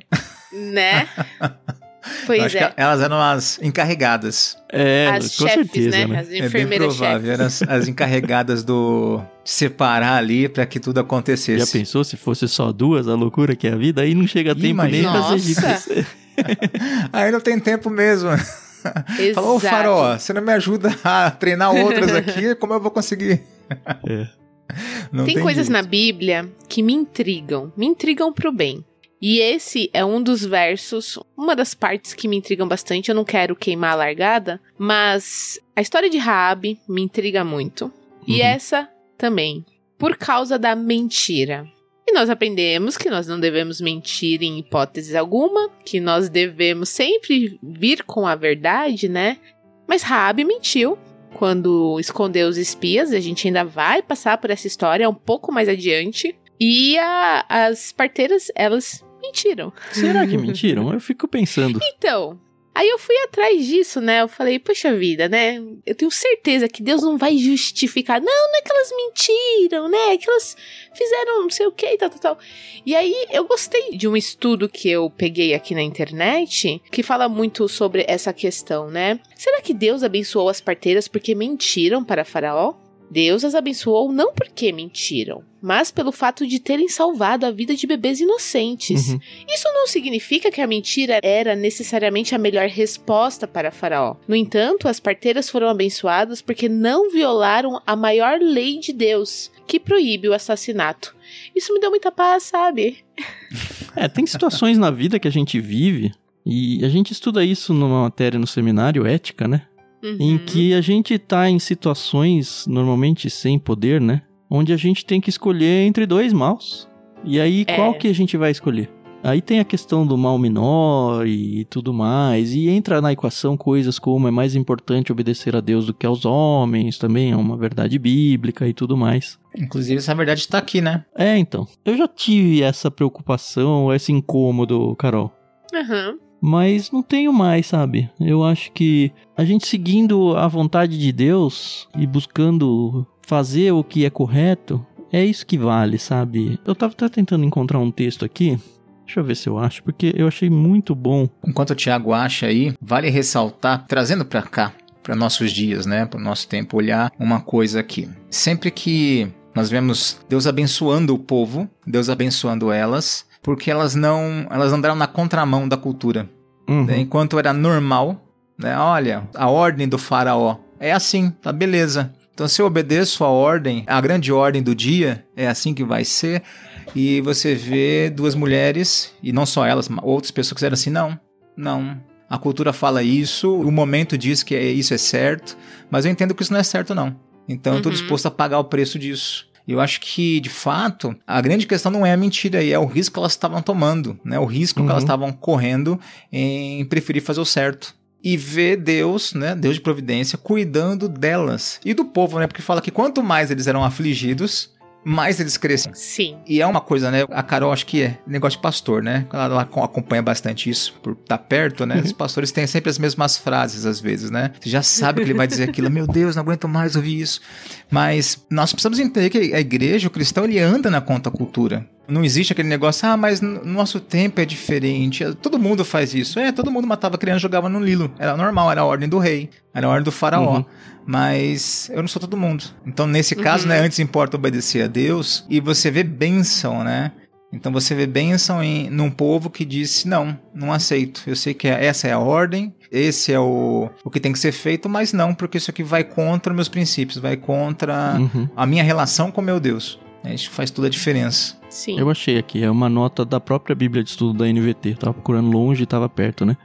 Né? 0.53 1.09
Pois 2.27 2.55
é. 2.55 2.73
elas 2.77 3.01
eram 3.01 3.21
as 3.21 3.59
encarregadas. 3.63 4.57
É, 4.71 5.09
as 5.13 5.37
com 5.37 5.47
chefes, 5.47 5.71
certeza, 5.73 5.91
né? 5.91 6.07
né? 6.07 6.19
As 6.21 6.31
enfermeiras 6.31 6.61
é 6.61 6.69
bem 6.69 6.79
provável, 6.79 7.33
eram 7.33 7.45
as, 7.47 7.63
as 7.63 7.89
encarregadas 7.89 8.63
do 8.63 9.21
separar 9.45 10.17
ali 10.17 10.49
para 10.49 10.67
que 10.67 10.79
tudo 10.79 11.01
acontecesse. 11.01 11.59
Já 11.59 11.67
pensou 11.67 12.05
se 12.05 12.17
fosse 12.17 12.47
só 12.49 12.71
duas, 12.71 13.09
a 13.09 13.15
loucura 13.15 13.57
que 13.57 13.67
é 13.67 13.73
a 13.73 13.77
vida? 13.77 14.03
Aí 14.03 14.15
não 14.15 14.27
chega 14.27 14.55
tempo 14.55 14.67
Imagina. 14.67 15.13
nem 15.13 15.23
fazer 15.23 15.51
isso. 15.51 16.07
Aí 17.13 17.33
não 17.33 17.41
tem 17.41 17.59
tempo 17.59 17.91
mesmo. 17.91 18.31
Falou, 19.35 19.57
ô 19.57 19.61
Farol, 19.61 20.19
você 20.19 20.33
não 20.33 20.43
me 20.43 20.53
ajuda 20.53 20.95
a 21.03 21.31
treinar 21.31 21.75
outras 21.75 22.15
aqui? 22.15 22.55
Como 22.55 22.75
eu 22.75 22.81
vou 22.81 22.91
conseguir? 22.91 23.43
É. 24.09 24.29
Tem, 25.11 25.25
tem, 25.25 25.41
coisas 25.41 25.67
jeito. 25.67 25.73
na 25.73 25.83
Bíblia 25.83 26.49
que 26.69 26.83
me 26.83 26.93
intrigam, 26.93 27.73
me 27.77 27.87
intrigam 27.87 28.33
pro 28.33 28.53
bem. 28.53 28.85
E 29.21 29.41
esse 29.41 29.91
é 29.93 30.05
um 30.05 30.23
dos 30.23 30.45
versos, 30.45 31.19
uma 31.37 31.57
das 31.57 31.75
partes 31.75 32.15
que 32.15 32.29
me 32.29 32.37
intrigam 32.37 32.69
bastante. 32.69 33.09
Eu 33.09 33.15
não 33.15 33.25
quero 33.25 33.57
queimar 33.57 33.93
a 33.93 33.97
largada, 33.97 34.61
mas 34.79 35.61
a 35.75 35.81
história 35.81 36.09
de 36.09 36.19
Raabe 36.19 36.79
me 36.89 37.03
intriga 37.03 37.45
muito. 37.45 37.87
Uhum. 37.87 37.93
E 38.27 38.41
essa 38.41 38.89
também, 39.17 39.65
por 39.99 40.17
causa 40.17 40.59
da 40.59 40.77
mentira. 40.77 41.67
E 42.07 42.13
nós 42.13 42.31
aprendemos 42.31 42.97
que 42.97 43.11
nós 43.11 43.27
não 43.27 43.39
devemos 43.39 43.81
mentir 43.81 44.43
em 44.43 44.59
hipótese 44.61 45.17
alguma, 45.17 45.69
que 45.85 46.01
nós 46.01 46.29
devemos 46.29 46.89
sempre 46.89 47.59
vir 47.63 48.05
com 48.05 48.27
a 48.27 48.35
verdade, 48.35 49.09
né? 49.09 49.37
Mas 49.87 50.03
Raabe 50.03 50.45
mentiu 50.45 50.97
quando 51.35 51.99
escondeu 52.01 52.49
os 52.49 52.57
espias, 52.57 53.13
a 53.13 53.21
gente 53.21 53.47
ainda 53.47 53.65
vai 53.65 54.01
passar 54.01 54.39
por 54.39 54.51
essa 54.51 54.67
história 54.67 55.09
um 55.09 55.15
pouco 55.15 55.53
mais 55.53 55.69
adiante. 55.69 56.35
E 56.59 56.99
a, 56.99 57.45
as 57.49 57.93
parteiras, 57.93 58.51
elas 58.55 59.05
mentiram. 59.21 59.73
Será 59.93 60.27
que 60.27 60.37
mentiram? 60.39 60.93
Eu 60.93 61.01
fico 61.01 61.27
pensando. 61.29 61.79
Então, 61.83 62.39
Aí 62.79 62.89
eu 62.91 62.97
fui 62.97 63.17
atrás 63.25 63.67
disso, 63.67 64.01
né? 64.01 64.23
Eu 64.23 64.29
falei, 64.29 64.57
poxa 64.61 64.97
vida, 64.97 65.29
né? 65.29 65.61
Eu 65.85 65.97
tenho 65.97 66.13
certeza 66.13 66.69
que 66.69 66.81
Deus 66.81 67.03
não 67.03 67.19
vai 67.19 67.37
justificar. 67.37 68.21
Não, 68.21 68.53
não 68.53 68.57
é 68.57 68.63
que 68.63 68.71
elas 68.71 68.93
mentiram, 68.97 69.89
né? 69.89 70.15
É 70.15 70.17
que 70.17 70.31
elas 70.31 70.57
fizeram 70.95 71.43
não 71.43 71.51
sei 71.51 71.67
o 71.67 71.73
que 71.73 71.93
e 71.93 71.99
tal, 71.99 72.09
tal, 72.09 72.21
tal. 72.21 72.39
E 72.87 72.95
aí 72.95 73.27
eu 73.33 73.45
gostei 73.47 73.97
de 73.97 74.07
um 74.07 74.17
estudo 74.17 74.69
que 74.69 74.89
eu 74.89 75.11
peguei 75.11 75.55
aqui 75.55 75.75
na 75.75 75.83
internet 75.83 76.81
que 76.89 77.03
fala 77.03 77.29
muito 77.29 77.69
sobre 77.69 78.05
essa 78.07 78.33
questão, 78.33 78.89
né? 78.89 79.19
Será 79.35 79.61
que 79.61 79.75
Deus 79.75 80.05
abençoou 80.05 80.49
as 80.49 80.61
parteiras 80.61 81.09
porque 81.09 81.35
mentiram 81.35 82.05
para 82.05 82.25
Faraó? 82.25 82.75
Deus 83.11 83.45
as 83.45 83.55
abençoou 83.55 84.13
não 84.13 84.33
porque 84.33 84.71
mentiram, 84.73 85.43
mas 85.63 85.91
pelo 85.91 86.13
fato 86.13 86.47
de 86.47 86.59
terem 86.59 86.89
salvado 86.89 87.47
a 87.47 87.51
vida 87.51 87.75
de 87.75 87.87
bebês 87.87 88.21
inocentes. 88.21 89.09
Uhum. 89.09 89.19
Isso 89.49 89.69
não 89.73 89.87
significa 89.87 90.51
que 90.51 90.61
a 90.61 90.67
mentira 90.67 91.19
era 91.23 91.57
necessariamente 91.57 92.35
a 92.35 92.39
melhor 92.39 92.69
resposta 92.69 93.47
para 93.47 93.71
Faraó. 93.71 94.17
No 94.27 94.37
entanto, 94.37 94.89
as 94.89 95.01
parteiras 95.01 95.49
foram 95.49 95.69
abençoadas 95.69 96.43
porque 96.43 96.69
não 96.69 97.11
violaram 97.11 97.81
a 97.87 97.97
maior 97.97 98.39
lei 98.41 98.79
de 98.79 98.93
Deus, 98.93 99.51
que 99.67 99.81
proíbe 99.81 100.29
o 100.29 100.35
assassinato. 100.35 101.17
Isso 101.55 101.73
me 101.73 101.81
deu 101.81 101.91
muita 101.91 102.13
paz, 102.13 102.45
sabe? 102.45 102.99
É, 103.97 104.07
tem 104.07 104.27
situações 104.27 104.79
na 104.79 104.91
vida 104.91 105.19
que 105.19 105.27
a 105.27 105.33
gente 105.33 105.61
vive 105.61 106.13
e 106.45 106.85
a 106.85 106.89
gente 106.89 107.13
estuda 107.13 107.45
isso 107.45 107.75
numa 107.75 108.03
matéria 108.03 108.39
no 108.39 108.47
seminário, 108.47 109.07
ética, 109.07 109.49
né? 109.49 109.67
Uhum. 110.03 110.17
Em 110.21 110.39
que 110.39 110.75
a 110.75 110.81
gente 110.81 111.15
está 111.15 111.51
em 111.51 111.59
situações, 111.59 112.67
normalmente 112.67 113.29
sem 113.29 113.59
poder, 113.59 114.01
né? 114.01 114.23
Onde 114.51 114.73
a 114.73 114.77
gente 114.77 115.05
tem 115.05 115.21
que 115.21 115.31
escolher 115.31 115.87
entre 115.87 116.07
dois 116.07 116.33
maus. 116.33 116.89
E 117.25 117.41
aí, 117.41 117.65
é. 117.67 117.75
qual 117.75 117.95
que 117.95 118.09
a 118.09 118.15
gente 118.15 118.37
vai 118.37 118.51
escolher? 118.51 118.91
Aí 119.23 119.43
tem 119.43 119.59
a 119.59 119.65
questão 119.65 120.07
do 120.07 120.17
mal 120.17 120.39
menor 120.39 121.27
e 121.27 121.65
tudo 121.65 121.93
mais, 121.93 122.55
e 122.55 122.69
entra 122.69 123.01
na 123.01 123.13
equação 123.13 123.57
coisas 123.57 123.99
como 123.99 124.29
é 124.29 124.31
mais 124.31 124.55
importante 124.55 125.11
obedecer 125.11 125.57
a 125.57 125.61
Deus 125.61 125.87
do 125.87 125.93
que 125.93 126.07
aos 126.07 126.25
homens, 126.25 126.99
também 126.99 127.33
é 127.33 127.37
uma 127.37 127.57
verdade 127.57 127.99
bíblica 127.99 128.69
e 128.69 128.73
tudo 128.73 128.97
mais. 128.97 129.37
Inclusive, 129.57 129.99
essa 129.99 130.15
verdade 130.15 130.41
está 130.41 130.59
aqui, 130.59 130.81
né? 130.81 131.05
É, 131.17 131.37
então. 131.37 131.67
Eu 131.85 131.97
já 131.97 132.07
tive 132.07 132.63
essa 132.63 132.93
preocupação, 132.93 133.93
esse 133.93 134.13
incômodo, 134.13 134.95
Carol. 134.97 135.33
Aham. 135.75 136.11
Uhum 136.13 136.28
mas 136.41 136.91
não 136.91 137.03
tenho 137.03 137.33
mais, 137.33 137.67
sabe? 137.67 138.11
Eu 138.21 138.45
acho 138.45 138.73
que 138.73 139.13
a 139.37 139.45
gente 139.45 139.67
seguindo 139.67 140.37
a 140.37 140.47
vontade 140.49 140.99
de 140.99 141.13
Deus 141.13 141.89
e 141.97 142.07
buscando 142.07 143.07
fazer 143.23 143.73
o 143.73 143.85
que 143.85 144.05
é 144.05 144.11
correto, 144.11 144.85
é 145.13 145.25
isso 145.25 145.47
que 145.47 145.59
vale, 145.59 145.99
sabe? 145.99 146.59
Eu 146.67 146.75
tava 146.75 146.93
até 146.93 147.09
tentando 147.09 147.45
encontrar 147.45 147.79
um 147.79 147.91
texto 147.91 148.25
aqui. 148.25 148.59
Deixa 149.05 149.21
eu 149.21 149.25
ver 149.25 149.37
se 149.37 149.49
eu 149.49 149.59
acho, 149.59 149.83
porque 149.83 150.13
eu 150.15 150.29
achei 150.29 150.51
muito 150.51 150.95
bom. 150.95 151.29
Enquanto 151.47 151.71
o 151.71 151.75
Tiago 151.75 152.13
acha 152.13 152.47
aí, 152.47 152.75
vale 152.81 153.09
ressaltar, 153.09 153.87
trazendo 153.87 154.25
para 154.25 154.43
cá, 154.43 154.75
para 155.03 155.17
nossos 155.17 155.51
dias, 155.51 155.87
né, 155.87 156.05
para 156.05 156.21
o 156.21 156.23
nosso 156.23 156.47
tempo, 156.47 156.77
olhar 156.77 157.11
uma 157.19 157.41
coisa 157.41 157.81
aqui. 157.81 158.07
Sempre 158.31 158.71
que 158.71 159.27
nós 159.55 159.71
vemos 159.71 160.21
Deus 160.29 160.47
abençoando 160.47 161.15
o 161.15 161.19
povo, 161.19 161.69
Deus 161.87 162.11
abençoando 162.11 162.71
elas, 162.71 163.25
porque 163.43 163.71
elas 163.71 163.95
não 163.95 164.47
elas 164.51 164.73
andaram 164.73 164.95
na 164.95 165.07
contramão 165.07 165.69
da 165.69 165.77
cultura. 165.77 166.29
Uhum. 166.69 166.85
Né? 166.85 166.99
Enquanto 166.99 167.39
era 167.39 167.53
normal, 167.53 168.21
né? 168.59 168.77
Olha, 168.79 169.29
a 169.35 169.49
ordem 169.49 169.89
do 169.89 169.99
faraó 169.99 170.57
é 170.79 170.93
assim, 170.93 171.31
tá 171.31 171.53
beleza. 171.53 172.13
Então 172.33 172.47
se 172.47 172.63
eu 172.63 172.67
obedeço 172.67 173.25
a 173.25 173.29
ordem, 173.29 173.85
a 173.87 174.01
grande 174.01 174.33
ordem 174.33 174.63
do 174.63 174.75
dia, 174.75 175.25
é 175.37 175.49
assim 175.49 175.75
que 175.75 175.83
vai 175.83 176.05
ser. 176.05 176.43
E 176.95 177.21
você 177.21 177.55
vê 177.55 178.09
duas 178.09 178.35
mulheres, 178.35 179.13
e 179.23 179.33
não 179.33 179.45
só 179.45 179.67
elas, 179.67 179.89
outras 180.03 180.31
pessoas 180.31 180.53
que 180.53 180.57
disseram 180.57 180.75
assim, 180.75 180.91
não, 180.91 181.21
não, 181.57 182.01
a 182.29 182.39
cultura 182.39 182.73
fala 182.73 183.03
isso, 183.03 183.55
o 183.55 183.73
momento 183.73 184.19
diz 184.19 184.43
que 184.43 184.55
é, 184.55 184.71
isso 184.71 184.93
é 184.93 184.99
certo, 184.99 185.57
mas 185.91 186.05
eu 186.05 186.13
entendo 186.13 186.35
que 186.35 186.43
isso 186.43 186.53
não 186.53 186.61
é 186.61 186.63
certo 186.63 186.95
não. 186.95 187.17
Então 187.49 187.73
uhum. 187.73 187.77
eu 187.79 187.81
estou 187.81 187.93
disposto 187.93 188.27
a 188.27 188.31
pagar 188.31 188.59
o 188.59 188.65
preço 188.65 188.99
disso. 188.99 189.48
Eu 189.69 189.81
acho 189.81 190.01
que, 190.01 190.41
de 190.41 190.49
fato, 190.49 191.15
a 191.27 191.41
grande 191.43 191.67
questão 191.67 191.93
não 191.93 192.07
é 192.07 192.13
a 192.13 192.17
mentira, 192.17 192.65
é 192.65 192.79
o 192.79 192.87
risco 192.87 193.13
que 193.13 193.19
elas 193.19 193.33
estavam 193.33 193.61
tomando, 193.61 194.19
né? 194.25 194.39
O 194.39 194.47
risco 194.47 194.81
uhum. 194.81 194.87
que 194.87 194.91
elas 194.91 195.03
uhum. 195.03 195.07
estavam 195.07 195.33
correndo 195.33 196.01
em 196.33 196.83
preferir 196.87 197.23
fazer 197.23 197.41
o 197.41 197.45
certo. 197.45 197.95
e 198.25 198.37
vê 198.37 198.77
Deus, 198.77 199.33
né, 199.35 199.55
Deus 199.55 199.77
de 199.77 199.81
providência, 199.81 200.37
cuidando 200.39 201.09
delas 201.09 201.81
e 201.85 201.95
do 201.95 202.05
povo, 202.07 202.39
né? 202.39 202.47
Porque 202.47 202.63
fala 202.63 202.81
que 202.81 202.91
quanto 202.91 203.23
mais 203.23 203.51
eles 203.51 203.67
eram 203.67 203.85
afligidos, 203.85 204.71
mais 205.05 205.41
eles 205.41 205.57
crescem. 205.57 205.93
Sim. 205.95 206.37
E 206.47 206.61
é 206.61 206.67
uma 206.67 206.81
coisa, 206.81 207.11
né? 207.11 207.25
A 207.31 207.43
Carol 207.43 207.73
acho 207.73 207.87
que 207.87 208.03
é 208.03 208.19
negócio 208.27 208.59
de 208.59 208.63
pastor, 208.63 209.03
né? 209.03 209.27
Ela, 209.33 209.45
ela 209.45 209.63
acompanha 209.63 210.23
bastante 210.23 210.69
isso 210.69 210.95
por 211.03 211.13
estar 211.13 211.39
tá 211.39 211.39
perto, 211.39 211.87
né? 211.87 212.01
Os 212.05 212.13
pastores 212.13 212.53
têm 212.53 212.67
sempre 212.67 212.91
as 212.91 212.99
mesmas 212.99 213.37
frases 213.37 213.87
às 213.87 214.01
vezes, 214.01 214.31
né? 214.31 214.53
Você 214.61 214.69
já 214.69 214.83
sabe 214.83 215.21
que 215.21 215.27
ele 215.27 215.35
vai 215.35 215.47
dizer 215.47 215.69
aquilo, 215.69 215.91
meu 215.91 216.07
Deus, 216.07 216.37
não 216.37 216.43
aguento 216.43 216.69
mais 216.69 216.97
ouvir 216.97 217.21
isso. 217.21 217.41
Mas 217.91 218.45
nós 218.51 218.73
precisamos 218.73 218.99
entender 218.99 219.31
que 219.31 219.55
a 219.55 219.61
igreja, 219.61 220.09
o 220.09 220.11
cristão, 220.11 220.45
ele 220.45 220.59
anda 220.59 220.91
na 220.91 221.01
contracultura. 221.01 221.87
Não 222.09 222.25
existe 222.25 222.53
aquele 222.53 222.69
negócio, 222.69 223.07
ah, 223.07 223.17
mas 223.17 223.41
no 223.41 223.65
nosso 223.65 224.01
tempo 224.01 224.41
é 224.41 224.45
diferente. 224.47 225.25
Todo 225.35 225.59
mundo 225.59 225.85
faz 225.85 226.15
isso. 226.15 226.41
É, 226.41 226.51
todo 226.51 226.71
mundo 226.71 226.87
matava 226.87 227.19
criança 227.19 227.41
e 227.41 227.43
jogava 227.43 227.69
no 227.69 227.79
Lilo. 227.79 228.11
Era 228.19 228.37
normal, 228.37 228.71
era 228.71 228.81
a 228.81 228.85
ordem 228.85 229.09
do 229.09 229.19
rei, 229.19 229.51
era 229.75 229.87
a 229.87 229.91
ordem 229.91 230.05
do 230.05 230.13
faraó. 230.13 230.57
Uhum. 230.57 230.65
Mas 231.07 231.91
eu 231.93 232.01
não 232.01 232.09
sou 232.09 232.21
todo 232.21 232.37
mundo. 232.37 232.65
Então, 232.87 233.07
nesse 233.07 233.37
caso, 233.37 233.65
uhum. 233.65 233.71
né, 233.71 233.81
antes 233.81 233.99
importa 233.99 234.37
obedecer 234.37 234.85
a 234.85 234.87
Deus 234.87 235.45
e 235.51 235.61
você 235.61 235.91
vê 235.91 236.03
bênção, 236.03 236.83
né? 236.83 237.13
Então 237.53 237.73
você 237.73 237.95
vê 237.95 238.07
bênção 238.07 238.63
em 238.63 238.91
num 238.91 239.11
povo 239.11 239.49
que 239.49 239.65
disse: 239.65 240.07
não, 240.07 240.39
não 240.55 240.73
aceito. 240.73 241.23
Eu 241.27 241.35
sei 241.35 241.55
que 241.55 241.67
é, 241.67 241.87
essa 241.87 242.07
é 242.07 242.13
a 242.13 242.19
ordem, 242.19 242.75
esse 242.93 243.33
é 243.33 243.41
o, 243.41 243.89
o 244.05 244.11
que 244.11 244.21
tem 244.21 244.33
que 244.33 244.39
ser 244.39 244.53
feito, 244.53 244.89
mas 244.89 245.13
não, 245.13 245.35
porque 245.35 245.57
isso 245.57 245.71
aqui 245.71 245.83
vai 245.83 246.05
contra 246.05 246.53
meus 246.53 246.69
princípios, 246.69 247.19
vai 247.19 247.37
contra 247.37 248.17
uhum. 248.19 248.49
a 248.55 248.67
minha 248.67 248.83
relação 248.83 249.31
com 249.31 249.41
meu 249.41 249.59
Deus. 249.59 249.99
É, 250.25 250.35
isso 250.35 250.51
faz 250.51 250.71
toda 250.71 250.89
a 250.89 250.91
diferença. 250.91 251.57
Sim. 251.69 251.99
Eu 251.99 252.11
achei 252.11 252.39
aqui, 252.39 252.63
é 252.63 252.71
uma 252.71 252.89
nota 252.89 253.25
da 253.25 253.39
própria 253.39 253.77
Bíblia 253.77 254.03
de 254.03 254.11
Estudo 254.11 254.39
da 254.39 254.47
NVT. 254.47 254.95
tava 254.95 255.13
procurando 255.13 255.51
longe 255.51 255.83
e 255.83 255.87
tava 255.87 256.09
perto, 256.09 256.45
né? 256.47 256.57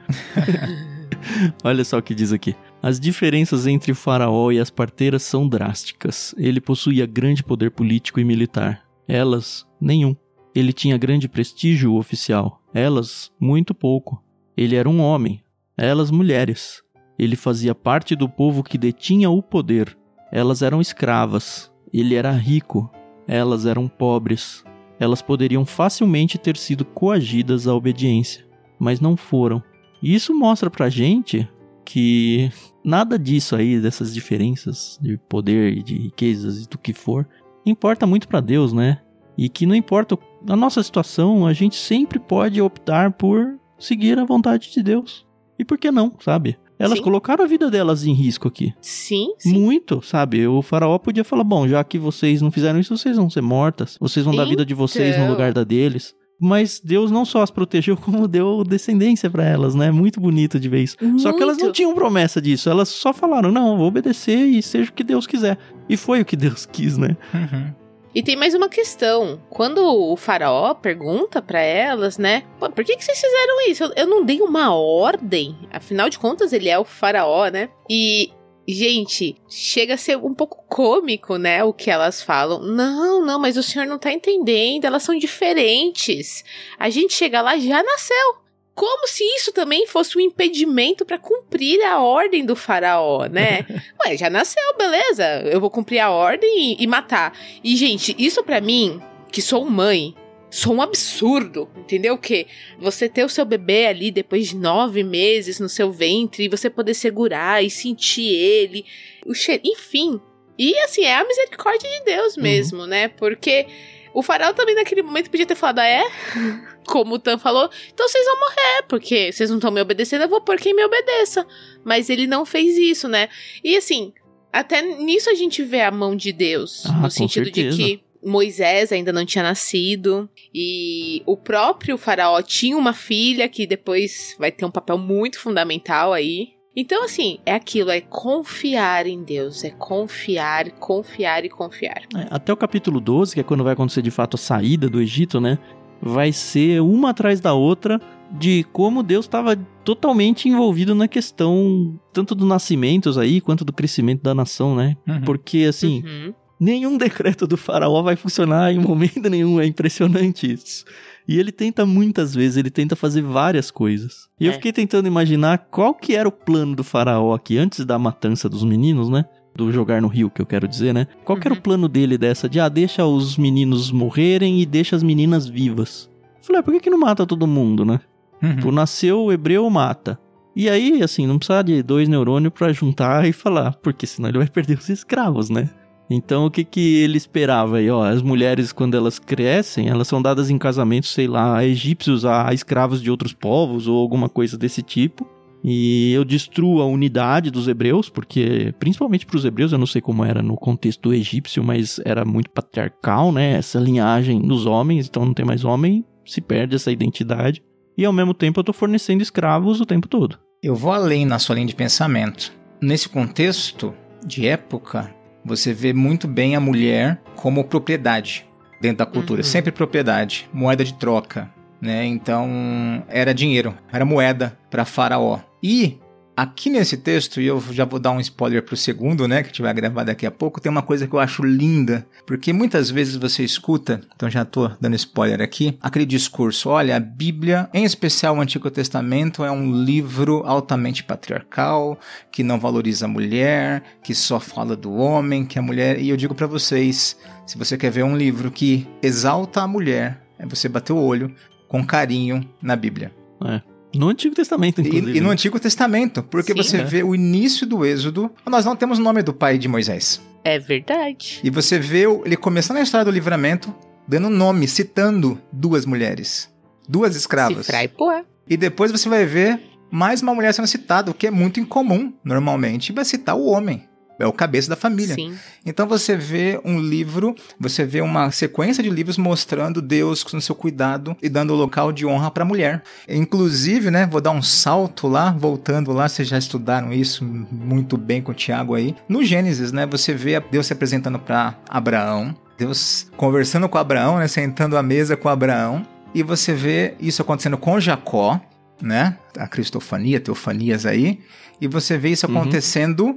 Olha 1.62 1.84
só 1.84 1.98
o 1.98 2.02
que 2.02 2.14
diz 2.14 2.32
aqui. 2.32 2.54
As 2.82 2.98
diferenças 2.98 3.66
entre 3.66 3.92
o 3.92 3.94
faraó 3.94 4.50
e 4.50 4.58
as 4.58 4.70
parteiras 4.70 5.22
são 5.22 5.48
drásticas. 5.48 6.34
Ele 6.38 6.60
possuía 6.60 7.06
grande 7.06 7.42
poder 7.42 7.70
político 7.70 8.20
e 8.20 8.24
militar. 8.24 8.82
Elas, 9.06 9.66
nenhum. 9.80 10.16
Ele 10.54 10.72
tinha 10.72 10.98
grande 10.98 11.28
prestígio 11.28 11.94
oficial. 11.94 12.62
Elas, 12.72 13.30
muito 13.40 13.74
pouco. 13.74 14.22
Ele 14.56 14.76
era 14.76 14.88
um 14.88 15.00
homem. 15.00 15.42
Elas, 15.76 16.10
mulheres. 16.10 16.82
Ele 17.18 17.36
fazia 17.36 17.74
parte 17.74 18.14
do 18.14 18.28
povo 18.28 18.62
que 18.62 18.78
detinha 18.78 19.30
o 19.30 19.42
poder. 19.42 19.96
Elas 20.30 20.62
eram 20.62 20.80
escravas. 20.80 21.72
Ele 21.92 22.14
era 22.14 22.32
rico. 22.32 22.90
Elas 23.26 23.64
eram 23.64 23.88
pobres 23.88 24.64
elas 24.98 25.22
poderiam 25.22 25.64
facilmente 25.64 26.38
ter 26.38 26.56
sido 26.56 26.84
coagidas 26.84 27.66
à 27.66 27.74
obediência, 27.74 28.44
mas 28.78 29.00
não 29.00 29.16
foram. 29.16 29.62
E 30.02 30.14
isso 30.14 30.34
mostra 30.34 30.70
pra 30.70 30.88
gente 30.88 31.48
que 31.84 32.50
nada 32.82 33.18
disso 33.18 33.54
aí, 33.54 33.80
dessas 33.80 34.14
diferenças 34.14 34.98
de 35.00 35.16
poder 35.28 35.76
e 35.76 35.82
de 35.82 35.96
riquezas 35.96 36.64
e 36.64 36.68
do 36.68 36.78
que 36.78 36.92
for, 36.92 37.28
importa 37.64 38.06
muito 38.06 38.28
para 38.28 38.40
Deus, 38.40 38.72
né? 38.72 39.00
E 39.36 39.48
que 39.48 39.66
não 39.66 39.74
importa 39.74 40.18
a 40.48 40.56
nossa 40.56 40.82
situação, 40.82 41.46
a 41.46 41.52
gente 41.52 41.76
sempre 41.76 42.18
pode 42.18 42.60
optar 42.60 43.12
por 43.12 43.58
seguir 43.78 44.18
a 44.18 44.24
vontade 44.24 44.72
de 44.72 44.82
Deus. 44.82 45.26
E 45.58 45.64
por 45.64 45.78
que 45.78 45.90
não, 45.90 46.12
sabe? 46.20 46.58
Elas 46.78 46.98
sim. 46.98 47.04
colocaram 47.04 47.44
a 47.44 47.46
vida 47.46 47.70
delas 47.70 48.04
em 48.04 48.12
risco 48.12 48.48
aqui. 48.48 48.74
Sim, 48.80 49.28
sim. 49.38 49.52
Muito, 49.52 50.02
sabe? 50.02 50.46
O 50.46 50.60
faraó 50.62 50.98
podia 50.98 51.24
falar: 51.24 51.44
bom, 51.44 51.68
já 51.68 51.82
que 51.84 51.98
vocês 51.98 52.42
não 52.42 52.50
fizeram 52.50 52.80
isso, 52.80 52.96
vocês 52.96 53.16
vão 53.16 53.30
ser 53.30 53.42
mortas. 53.42 53.96
Vocês 54.00 54.24
vão 54.24 54.34
então... 54.34 54.44
dar 54.44 54.48
a 54.48 54.50
vida 54.50 54.66
de 54.66 54.74
vocês 54.74 55.16
no 55.16 55.22
então. 55.22 55.30
lugar 55.30 55.52
da 55.52 55.64
deles. 55.64 56.14
Mas 56.40 56.80
Deus 56.80 57.12
não 57.12 57.24
só 57.24 57.42
as 57.42 57.50
protegeu, 57.50 57.96
como 57.98 58.26
deu 58.26 58.64
descendência 58.64 59.30
para 59.30 59.44
elas, 59.44 59.74
né? 59.74 59.90
Muito 59.90 60.20
bonito 60.20 60.58
de 60.58 60.68
ver 60.68 60.82
isso. 60.82 60.96
Muito. 61.00 61.22
Só 61.22 61.32
que 61.32 61.42
elas 61.42 61.58
não 61.58 61.70
tinham 61.70 61.94
promessa 61.94 62.40
disso. 62.40 62.68
Elas 62.68 62.88
só 62.88 63.12
falaram: 63.12 63.52
não, 63.52 63.76
vou 63.76 63.86
obedecer 63.86 64.44
e 64.44 64.62
seja 64.62 64.90
o 64.90 64.92
que 64.92 65.04
Deus 65.04 65.26
quiser. 65.26 65.58
E 65.88 65.96
foi 65.96 66.20
o 66.20 66.24
que 66.24 66.36
Deus 66.36 66.66
quis, 66.66 66.98
né? 66.98 67.16
Uhum. 67.32 67.83
E 68.14 68.22
tem 68.22 68.36
mais 68.36 68.54
uma 68.54 68.68
questão. 68.68 69.42
Quando 69.50 69.78
o 69.78 70.16
faraó 70.16 70.72
pergunta 70.72 71.42
para 71.42 71.60
elas, 71.60 72.16
né? 72.16 72.44
por 72.60 72.84
que, 72.84 72.96
que 72.96 73.04
vocês 73.04 73.20
fizeram 73.20 73.68
isso? 73.68 73.84
Eu, 73.84 73.92
eu 73.96 74.06
não 74.06 74.24
dei 74.24 74.40
uma 74.40 74.72
ordem. 74.74 75.58
Afinal 75.72 76.08
de 76.08 76.18
contas, 76.18 76.52
ele 76.52 76.68
é 76.68 76.78
o 76.78 76.84
faraó, 76.84 77.48
né? 77.48 77.68
E 77.90 78.30
Gente, 78.66 79.36
chega 79.46 79.92
a 79.92 79.98
ser 79.98 80.16
um 80.16 80.32
pouco 80.32 80.64
cômico, 80.66 81.36
né? 81.36 81.62
O 81.62 81.72
que 81.72 81.90
elas 81.90 82.22
falam. 82.22 82.60
Não, 82.60 83.22
não, 83.22 83.38
mas 83.38 83.58
o 83.58 83.62
senhor 83.62 83.86
não 83.86 83.98
tá 83.98 84.10
entendendo. 84.10 84.86
Elas 84.86 85.02
são 85.02 85.18
diferentes. 85.18 86.42
A 86.78 86.88
gente 86.88 87.12
chega 87.12 87.42
lá 87.42 87.58
já 87.58 87.82
nasceu. 87.82 88.43
Como 88.74 89.06
se 89.06 89.22
isso 89.36 89.52
também 89.52 89.86
fosse 89.86 90.18
um 90.18 90.20
impedimento 90.20 91.06
para 91.06 91.18
cumprir 91.18 91.80
a 91.82 92.00
ordem 92.00 92.44
do 92.44 92.56
faraó, 92.56 93.26
né? 93.26 93.64
Ué, 94.04 94.16
já 94.16 94.28
nasceu, 94.28 94.76
beleza. 94.76 95.24
Eu 95.44 95.60
vou 95.60 95.70
cumprir 95.70 96.00
a 96.00 96.10
ordem 96.10 96.72
e, 96.72 96.82
e 96.82 96.86
matar. 96.86 97.38
E, 97.62 97.76
gente, 97.76 98.14
isso 98.18 98.42
para 98.42 98.60
mim, 98.60 99.00
que 99.30 99.40
sou 99.40 99.64
mãe, 99.64 100.14
sou 100.50 100.74
um 100.74 100.82
absurdo, 100.82 101.68
entendeu? 101.76 102.18
Que 102.18 102.48
você 102.78 103.08
ter 103.08 103.24
o 103.24 103.28
seu 103.28 103.44
bebê 103.44 103.86
ali 103.86 104.10
depois 104.10 104.48
de 104.48 104.56
nove 104.56 105.04
meses 105.04 105.60
no 105.60 105.68
seu 105.68 105.92
ventre 105.92 106.44
e 106.44 106.48
você 106.48 106.68
poder 106.68 106.94
segurar 106.94 107.64
e 107.64 107.70
sentir 107.70 108.34
ele, 108.34 108.84
o 109.24 109.34
cheiro, 109.34 109.62
enfim. 109.64 110.20
E 110.58 110.76
assim, 110.78 111.02
é 111.02 111.14
a 111.14 111.24
misericórdia 111.24 111.88
de 111.88 112.04
Deus 112.04 112.36
uhum. 112.36 112.42
mesmo, 112.42 112.80
uhum. 112.80 112.86
né? 112.86 113.08
Porque 113.08 113.66
o 114.12 114.22
faraó 114.22 114.52
também 114.52 114.74
naquele 114.74 115.02
momento 115.02 115.30
podia 115.30 115.46
ter 115.46 115.56
falado, 115.56 115.80
ah, 115.80 115.86
é? 115.86 116.04
como 116.86 117.14
o 117.14 117.18
Tan 117.18 117.38
falou, 117.38 117.68
então 117.92 118.08
vocês 118.08 118.24
vão 118.24 118.40
morrer, 118.40 118.82
porque 118.88 119.32
vocês 119.32 119.50
não 119.50 119.58
estão 119.58 119.70
me 119.70 119.80
obedecendo, 119.80 120.22
eu 120.22 120.28
vou 120.28 120.40
por 120.40 120.56
quem 120.56 120.74
me 120.74 120.84
obedeça. 120.84 121.46
Mas 121.84 122.08
ele 122.10 122.26
não 122.26 122.44
fez 122.44 122.76
isso, 122.76 123.08
né? 123.08 123.28
E 123.62 123.76
assim, 123.76 124.12
até 124.52 124.82
nisso 124.82 125.28
a 125.30 125.34
gente 125.34 125.62
vê 125.62 125.80
a 125.80 125.90
mão 125.90 126.14
de 126.14 126.32
Deus, 126.32 126.86
ah, 126.86 126.92
no 126.92 127.10
sentido 127.10 127.44
certeza. 127.44 127.76
de 127.76 127.82
que 127.82 128.04
Moisés 128.24 128.90
ainda 128.90 129.12
não 129.12 129.26
tinha 129.26 129.44
nascido 129.44 130.28
e 130.52 131.22
o 131.26 131.36
próprio 131.36 131.98
faraó 131.98 132.40
tinha 132.40 132.76
uma 132.76 132.92
filha 132.92 133.48
que 133.48 133.66
depois 133.66 134.34
vai 134.38 134.50
ter 134.50 134.64
um 134.64 134.70
papel 134.70 134.96
muito 134.96 135.38
fundamental 135.38 136.12
aí. 136.12 136.54
Então, 136.76 137.04
assim, 137.04 137.38
é 137.46 137.52
aquilo, 137.52 137.90
é 137.90 138.00
confiar 138.00 139.06
em 139.06 139.22
Deus, 139.22 139.62
é 139.62 139.70
confiar, 139.70 140.70
confiar 140.72 141.44
e 141.44 141.48
confiar. 141.48 142.02
É, 142.16 142.26
até 142.30 142.52
o 142.52 142.56
capítulo 142.56 143.00
12, 143.00 143.34
que 143.34 143.40
é 143.40 143.44
quando 143.44 143.62
vai 143.62 143.74
acontecer 143.74 144.02
de 144.02 144.10
fato 144.10 144.34
a 144.34 144.38
saída 144.38 144.88
do 144.88 145.00
Egito, 145.00 145.40
né? 145.40 145.56
Vai 146.04 146.32
ser 146.32 146.82
uma 146.82 147.10
atrás 147.10 147.40
da 147.40 147.54
outra 147.54 148.00
de 148.30 148.64
como 148.72 149.02
Deus 149.02 149.24
estava 149.24 149.56
totalmente 149.84 150.48
envolvido 150.48 150.94
na 150.94 151.08
questão 151.08 151.98
tanto 152.12 152.34
dos 152.34 152.46
nascimentos 152.46 153.16
aí 153.16 153.40
quanto 153.40 153.64
do 153.64 153.72
crescimento 153.72 154.22
da 154.22 154.34
nação, 154.34 154.76
né? 154.76 154.96
Uhum. 155.06 155.20
Porque 155.22 155.64
assim, 155.68 156.02
uhum. 156.04 156.34
nenhum 156.60 156.96
decreto 156.98 157.46
do 157.46 157.56
faraó 157.56 158.02
vai 158.02 158.16
funcionar 158.16 158.72
em 158.72 158.78
momento 158.78 159.30
nenhum, 159.30 159.60
é 159.60 159.66
impressionante 159.66 160.52
isso. 160.52 160.84
E 161.26 161.38
ele 161.38 161.50
tenta 161.50 161.86
muitas 161.86 162.34
vezes, 162.34 162.58
ele 162.58 162.70
tenta 162.70 162.94
fazer 162.94 163.22
várias 163.22 163.70
coisas. 163.70 164.28
E 164.38 164.46
é. 164.46 164.50
eu 164.50 164.52
fiquei 164.54 164.72
tentando 164.72 165.06
imaginar 165.06 165.56
qual 165.70 165.94
que 165.94 166.14
era 166.14 166.28
o 166.28 166.32
plano 166.32 166.76
do 166.76 166.84
faraó 166.84 167.32
aqui 167.32 167.56
antes 167.56 167.84
da 167.86 167.98
matança 167.98 168.46
dos 168.46 168.62
meninos, 168.62 169.08
né? 169.08 169.24
Do 169.54 169.70
jogar 169.72 170.02
no 170.02 170.08
rio, 170.08 170.30
que 170.30 170.42
eu 170.42 170.46
quero 170.46 170.66
dizer, 170.66 170.92
né? 170.92 171.06
Qual 171.24 171.36
uhum. 171.36 171.42
era 171.44 171.54
o 171.54 171.56
uhum. 171.56 171.62
plano 171.62 171.88
dele 171.88 172.18
dessa 172.18 172.48
de, 172.48 172.58
ah, 172.58 172.68
deixa 172.68 173.06
os 173.06 173.38
meninos 173.38 173.90
morrerem 173.90 174.60
e 174.60 174.66
deixa 174.66 174.96
as 174.96 175.02
meninas 175.02 175.46
vivas? 175.46 176.10
Eu 176.38 176.46
falei, 176.46 176.60
ah, 176.60 176.62
por 176.62 176.74
que, 176.74 176.80
que 176.80 176.90
não 176.90 176.98
mata 176.98 177.26
todo 177.26 177.46
mundo, 177.46 177.84
né? 177.84 178.00
Uhum. 178.42 178.56
Tu 178.56 178.72
nasceu 178.72 179.22
o 179.22 179.32
hebreu, 179.32 179.68
mata. 179.70 180.18
E 180.56 180.68
aí, 180.68 181.02
assim, 181.02 181.26
não 181.26 181.38
precisa 181.38 181.62
de 181.62 181.82
dois 181.82 182.08
neurônios 182.08 182.52
para 182.52 182.72
juntar 182.72 183.26
e 183.26 183.32
falar, 183.32 183.74
porque 183.76 184.06
senão 184.06 184.28
ele 184.28 184.38
vai 184.38 184.48
perder 184.48 184.78
os 184.78 184.88
escravos, 184.88 185.50
né? 185.50 185.70
Então, 186.08 186.46
o 186.46 186.50
que 186.50 186.64
que 186.64 186.96
ele 186.96 187.16
esperava 187.16 187.78
aí? 187.78 187.90
Ó, 187.90 188.04
as 188.04 188.20
mulheres, 188.20 188.72
quando 188.72 188.94
elas 188.94 189.18
crescem, 189.18 189.88
elas 189.88 190.06
são 190.06 190.20
dadas 190.20 190.50
em 190.50 190.58
casamento, 190.58 191.06
sei 191.06 191.26
lá, 191.26 191.56
a 191.56 191.64
egípcios, 191.66 192.24
a 192.24 192.52
escravos 192.52 193.02
de 193.02 193.10
outros 193.10 193.32
povos 193.32 193.88
ou 193.88 193.98
alguma 193.98 194.28
coisa 194.28 194.58
desse 194.58 194.82
tipo 194.82 195.26
e 195.66 196.12
eu 196.12 196.26
destruo 196.26 196.82
a 196.82 196.86
unidade 196.86 197.50
dos 197.50 197.66
hebreus, 197.66 198.10
porque 198.10 198.74
principalmente 198.78 199.24
para 199.24 199.38
os 199.38 199.46
hebreus, 199.46 199.72
eu 199.72 199.78
não 199.78 199.86
sei 199.86 200.02
como 200.02 200.22
era 200.22 200.42
no 200.42 200.56
contexto 200.56 201.14
egípcio, 201.14 201.64
mas 201.64 201.98
era 202.04 202.22
muito 202.22 202.50
patriarcal, 202.50 203.32
né? 203.32 203.52
Essa 203.52 203.80
linhagem 203.80 204.42
dos 204.42 204.66
homens, 204.66 205.06
então 205.06 205.24
não 205.24 205.32
tem 205.32 205.46
mais 205.46 205.64
homem, 205.64 206.04
se 206.26 206.42
perde 206.42 206.76
essa 206.76 206.92
identidade. 206.92 207.62
E 207.96 208.04
ao 208.04 208.12
mesmo 208.12 208.34
tempo 208.34 208.60
eu 208.60 208.62
estou 208.62 208.74
fornecendo 208.74 209.22
escravos 209.22 209.80
o 209.80 209.86
tempo 209.86 210.06
todo. 210.06 210.38
Eu 210.62 210.74
vou 210.74 210.92
além 210.92 211.24
na 211.24 211.38
sua 211.38 211.54
linha 211.54 211.68
de 211.68 211.74
pensamento. 211.74 212.52
Nesse 212.78 213.08
contexto 213.08 213.94
de 214.26 214.46
época, 214.46 215.14
você 215.42 215.72
vê 215.72 215.94
muito 215.94 216.28
bem 216.28 216.56
a 216.56 216.60
mulher 216.60 217.22
como 217.36 217.64
propriedade 217.64 218.46
dentro 218.82 218.98
da 218.98 219.06
cultura, 219.06 219.40
uhum. 219.40 219.44
sempre 219.44 219.72
propriedade, 219.72 220.46
moeda 220.52 220.84
de 220.84 220.92
troca, 220.92 221.50
né? 221.84 222.04
Então 222.06 223.04
era 223.08 223.34
dinheiro, 223.34 223.74
era 223.92 224.04
moeda 224.04 224.58
para 224.70 224.84
Faraó. 224.84 225.40
E 225.62 225.98
Aqui 226.36 226.68
nesse 226.68 226.96
texto, 226.96 227.40
e 227.40 227.46
eu 227.46 227.62
já 227.70 227.84
vou 227.84 228.00
dar 228.00 228.10
um 228.10 228.18
spoiler 228.18 228.60
pro 228.60 228.76
segundo, 228.76 229.28
né, 229.28 229.44
que 229.44 229.62
vai 229.62 229.72
gravar 229.72 230.02
daqui 230.02 230.26
a 230.26 230.32
pouco, 230.32 230.60
tem 230.60 230.70
uma 230.70 230.82
coisa 230.82 231.06
que 231.06 231.14
eu 231.14 231.20
acho 231.20 231.44
linda, 231.44 232.04
porque 232.26 232.52
muitas 232.52 232.90
vezes 232.90 233.14
você 233.14 233.44
escuta, 233.44 234.00
então 234.16 234.28
já 234.28 234.44
tô 234.44 234.68
dando 234.80 234.96
spoiler 234.96 235.40
aqui, 235.40 235.78
aquele 235.80 236.04
discurso, 236.04 236.70
olha, 236.70 236.96
a 236.96 237.00
Bíblia, 237.00 237.70
em 237.72 237.84
especial 237.84 238.36
o 238.36 238.40
Antigo 238.40 238.68
Testamento, 238.68 239.44
é 239.44 239.50
um 239.50 239.84
livro 239.84 240.42
altamente 240.44 241.04
patriarcal, 241.04 241.96
que 242.32 242.42
não 242.42 242.58
valoriza 242.58 243.04
a 243.04 243.08
mulher, 243.08 243.84
que 244.02 244.12
só 244.12 244.40
fala 244.40 244.74
do 244.74 244.92
homem, 244.92 245.46
que 245.46 245.56
a 245.56 245.62
mulher, 245.62 246.00
e 246.00 246.08
eu 246.08 246.16
digo 246.16 246.34
para 246.34 246.48
vocês, 246.48 247.16
se 247.46 247.56
você 247.56 247.78
quer 247.78 247.92
ver 247.92 248.02
um 248.02 248.16
livro 248.16 248.50
que 248.50 248.88
exalta 249.00 249.62
a 249.62 249.68
mulher, 249.68 250.20
é 250.36 250.44
você 250.44 250.68
bater 250.68 250.92
o 250.92 251.00
olho 251.00 251.32
com 251.74 251.84
carinho 251.84 252.48
na 252.62 252.76
Bíblia. 252.76 253.12
É. 253.44 253.60
No 253.98 254.08
Antigo 254.08 254.32
Testamento, 254.32 254.80
inclusive. 254.80 255.10
E, 255.10 255.16
e 255.16 255.20
no 255.20 255.28
Antigo 255.28 255.58
Testamento, 255.58 256.22
porque 256.22 256.52
Sim. 256.52 256.62
você 256.62 256.76
É. 256.76 256.84
vê 256.84 257.02
o 257.02 257.16
início 257.16 257.66
do 257.66 257.84
Êxodo, 257.84 258.30
nós 258.46 258.64
não 258.64 258.76
temos 258.76 259.00
o 259.00 259.02
nome 259.02 259.24
do 259.24 259.34
pai 259.34 259.58
de 259.58 259.66
Moisés. 259.66 260.20
É 260.44 260.56
verdade. 260.56 261.40
E 261.42 261.50
você 261.50 261.76
vê 261.76 262.04
ele 262.24 262.36
começando 262.36 262.76
a 262.76 262.80
história 262.80 263.04
do 263.04 263.10
livramento, 263.10 263.74
dando 264.06 264.30
nome, 264.30 264.68
citando 264.68 265.40
duas 265.50 265.84
mulheres, 265.84 266.48
duas 266.88 267.16
escravas. 267.16 267.66
E. 267.66 268.24
E 268.48 268.56
depois 268.56 268.92
você 268.92 269.08
vai 269.08 269.26
ver 269.26 269.60
mais 269.90 270.22
uma 270.22 270.32
mulher 270.32 270.54
sendo 270.54 270.68
citada, 270.68 271.10
o 271.10 271.14
que 271.14 271.26
é 271.26 271.30
muito 271.32 271.58
incomum, 271.58 272.12
normalmente, 272.22 272.92
vai 272.92 273.04
citar 273.04 273.34
o 273.34 273.46
homem. 273.46 273.82
É 274.18 274.26
o 274.26 274.32
cabeça 274.32 274.68
da 274.68 274.76
família. 274.76 275.14
Sim. 275.14 275.34
Então 275.66 275.86
você 275.86 276.16
vê 276.16 276.60
um 276.64 276.78
livro, 276.78 277.34
você 277.58 277.84
vê 277.84 278.00
uma 278.00 278.30
sequência 278.30 278.82
de 278.82 278.90
livros 278.90 279.18
mostrando 279.18 279.82
Deus 279.82 280.24
no 280.32 280.40
seu 280.40 280.54
cuidado 280.54 281.16
e 281.22 281.28
dando 281.28 281.52
o 281.52 281.56
local 281.56 281.90
de 281.90 282.06
honra 282.06 282.30
para 282.30 282.44
a 282.44 282.46
mulher. 282.46 282.82
Inclusive, 283.08 283.90
né, 283.90 284.06
vou 284.06 284.20
dar 284.20 284.30
um 284.30 284.42
salto 284.42 285.08
lá, 285.08 285.32
voltando 285.32 285.92
lá, 285.92 286.08
vocês 286.08 286.28
já 286.28 286.38
estudaram 286.38 286.92
isso 286.92 287.24
muito 287.24 287.96
bem 287.96 288.22
com 288.22 288.30
o 288.32 288.34
Tiago 288.34 288.74
aí. 288.74 288.94
No 289.08 289.24
Gênesis, 289.24 289.72
né, 289.72 289.86
você 289.86 290.14
vê 290.14 290.38
Deus 290.40 290.66
se 290.66 290.72
apresentando 290.72 291.18
para 291.18 291.56
Abraão, 291.68 292.36
Deus 292.56 293.08
conversando 293.16 293.68
com 293.68 293.78
Abraão, 293.78 294.18
né, 294.18 294.28
sentando 294.28 294.76
à 294.76 294.82
mesa 294.82 295.16
com 295.16 295.28
Abraão, 295.28 295.84
e 296.14 296.22
você 296.22 296.52
vê 296.52 296.94
isso 297.00 297.20
acontecendo 297.20 297.58
com 297.58 297.80
Jacó, 297.80 298.40
né, 298.80 299.18
a 299.36 299.48
cristofania, 299.48 300.20
teofanias 300.20 300.86
aí, 300.86 301.20
e 301.60 301.66
você 301.66 301.98
vê 301.98 302.10
isso 302.10 302.26
Uhum. 302.26 303.14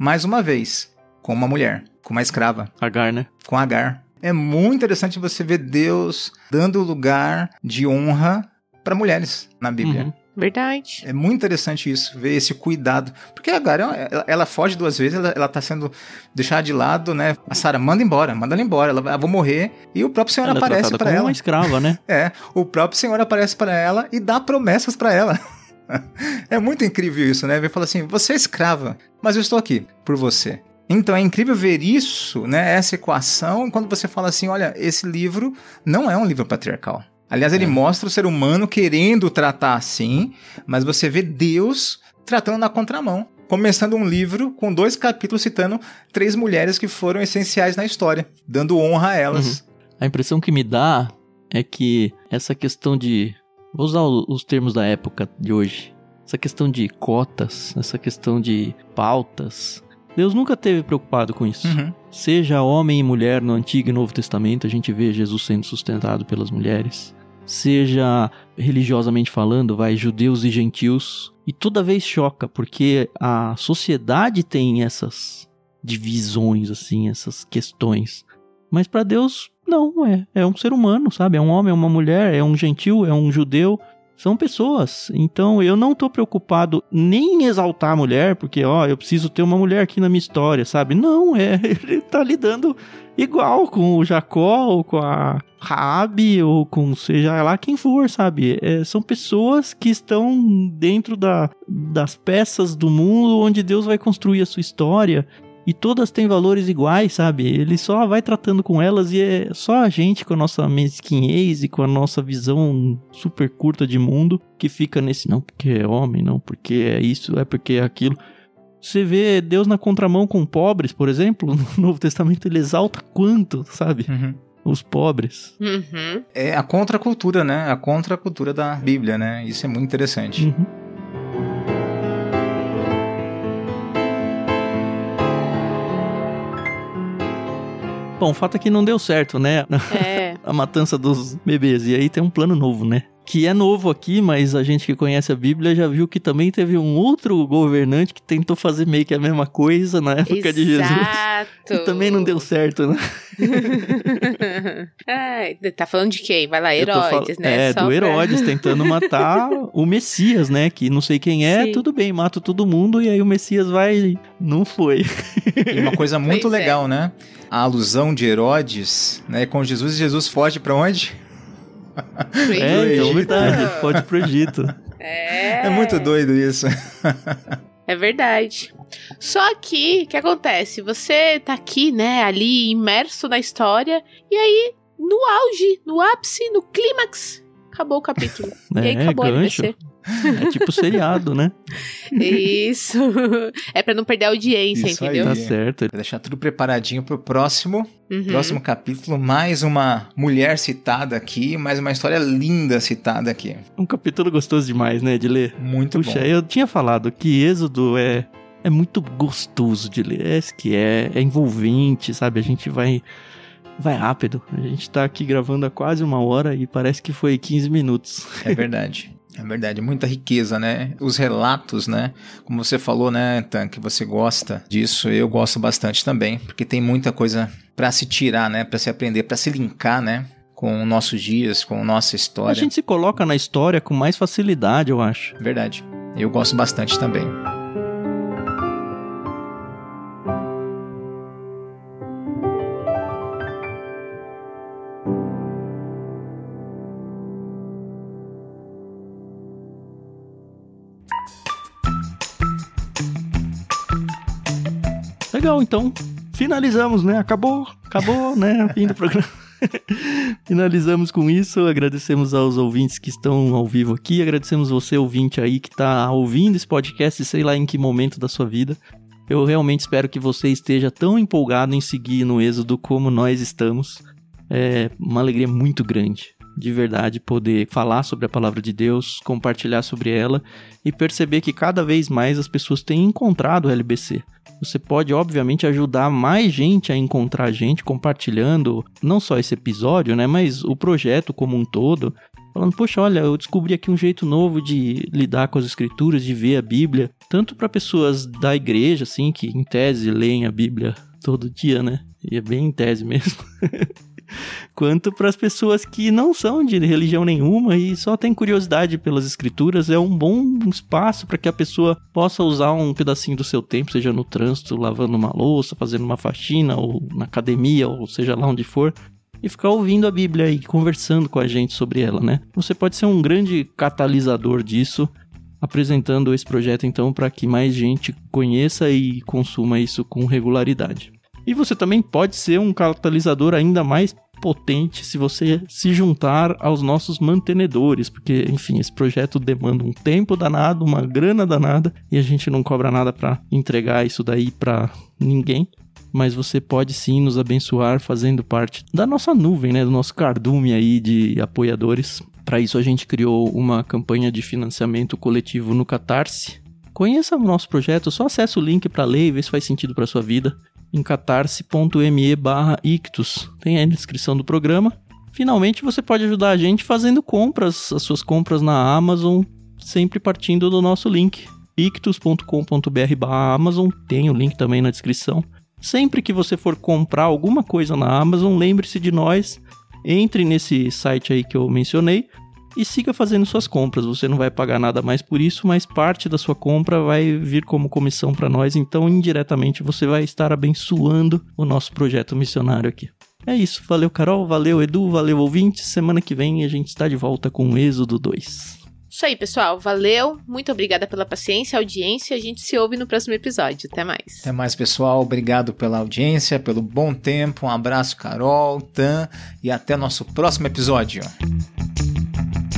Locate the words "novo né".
142.54-143.04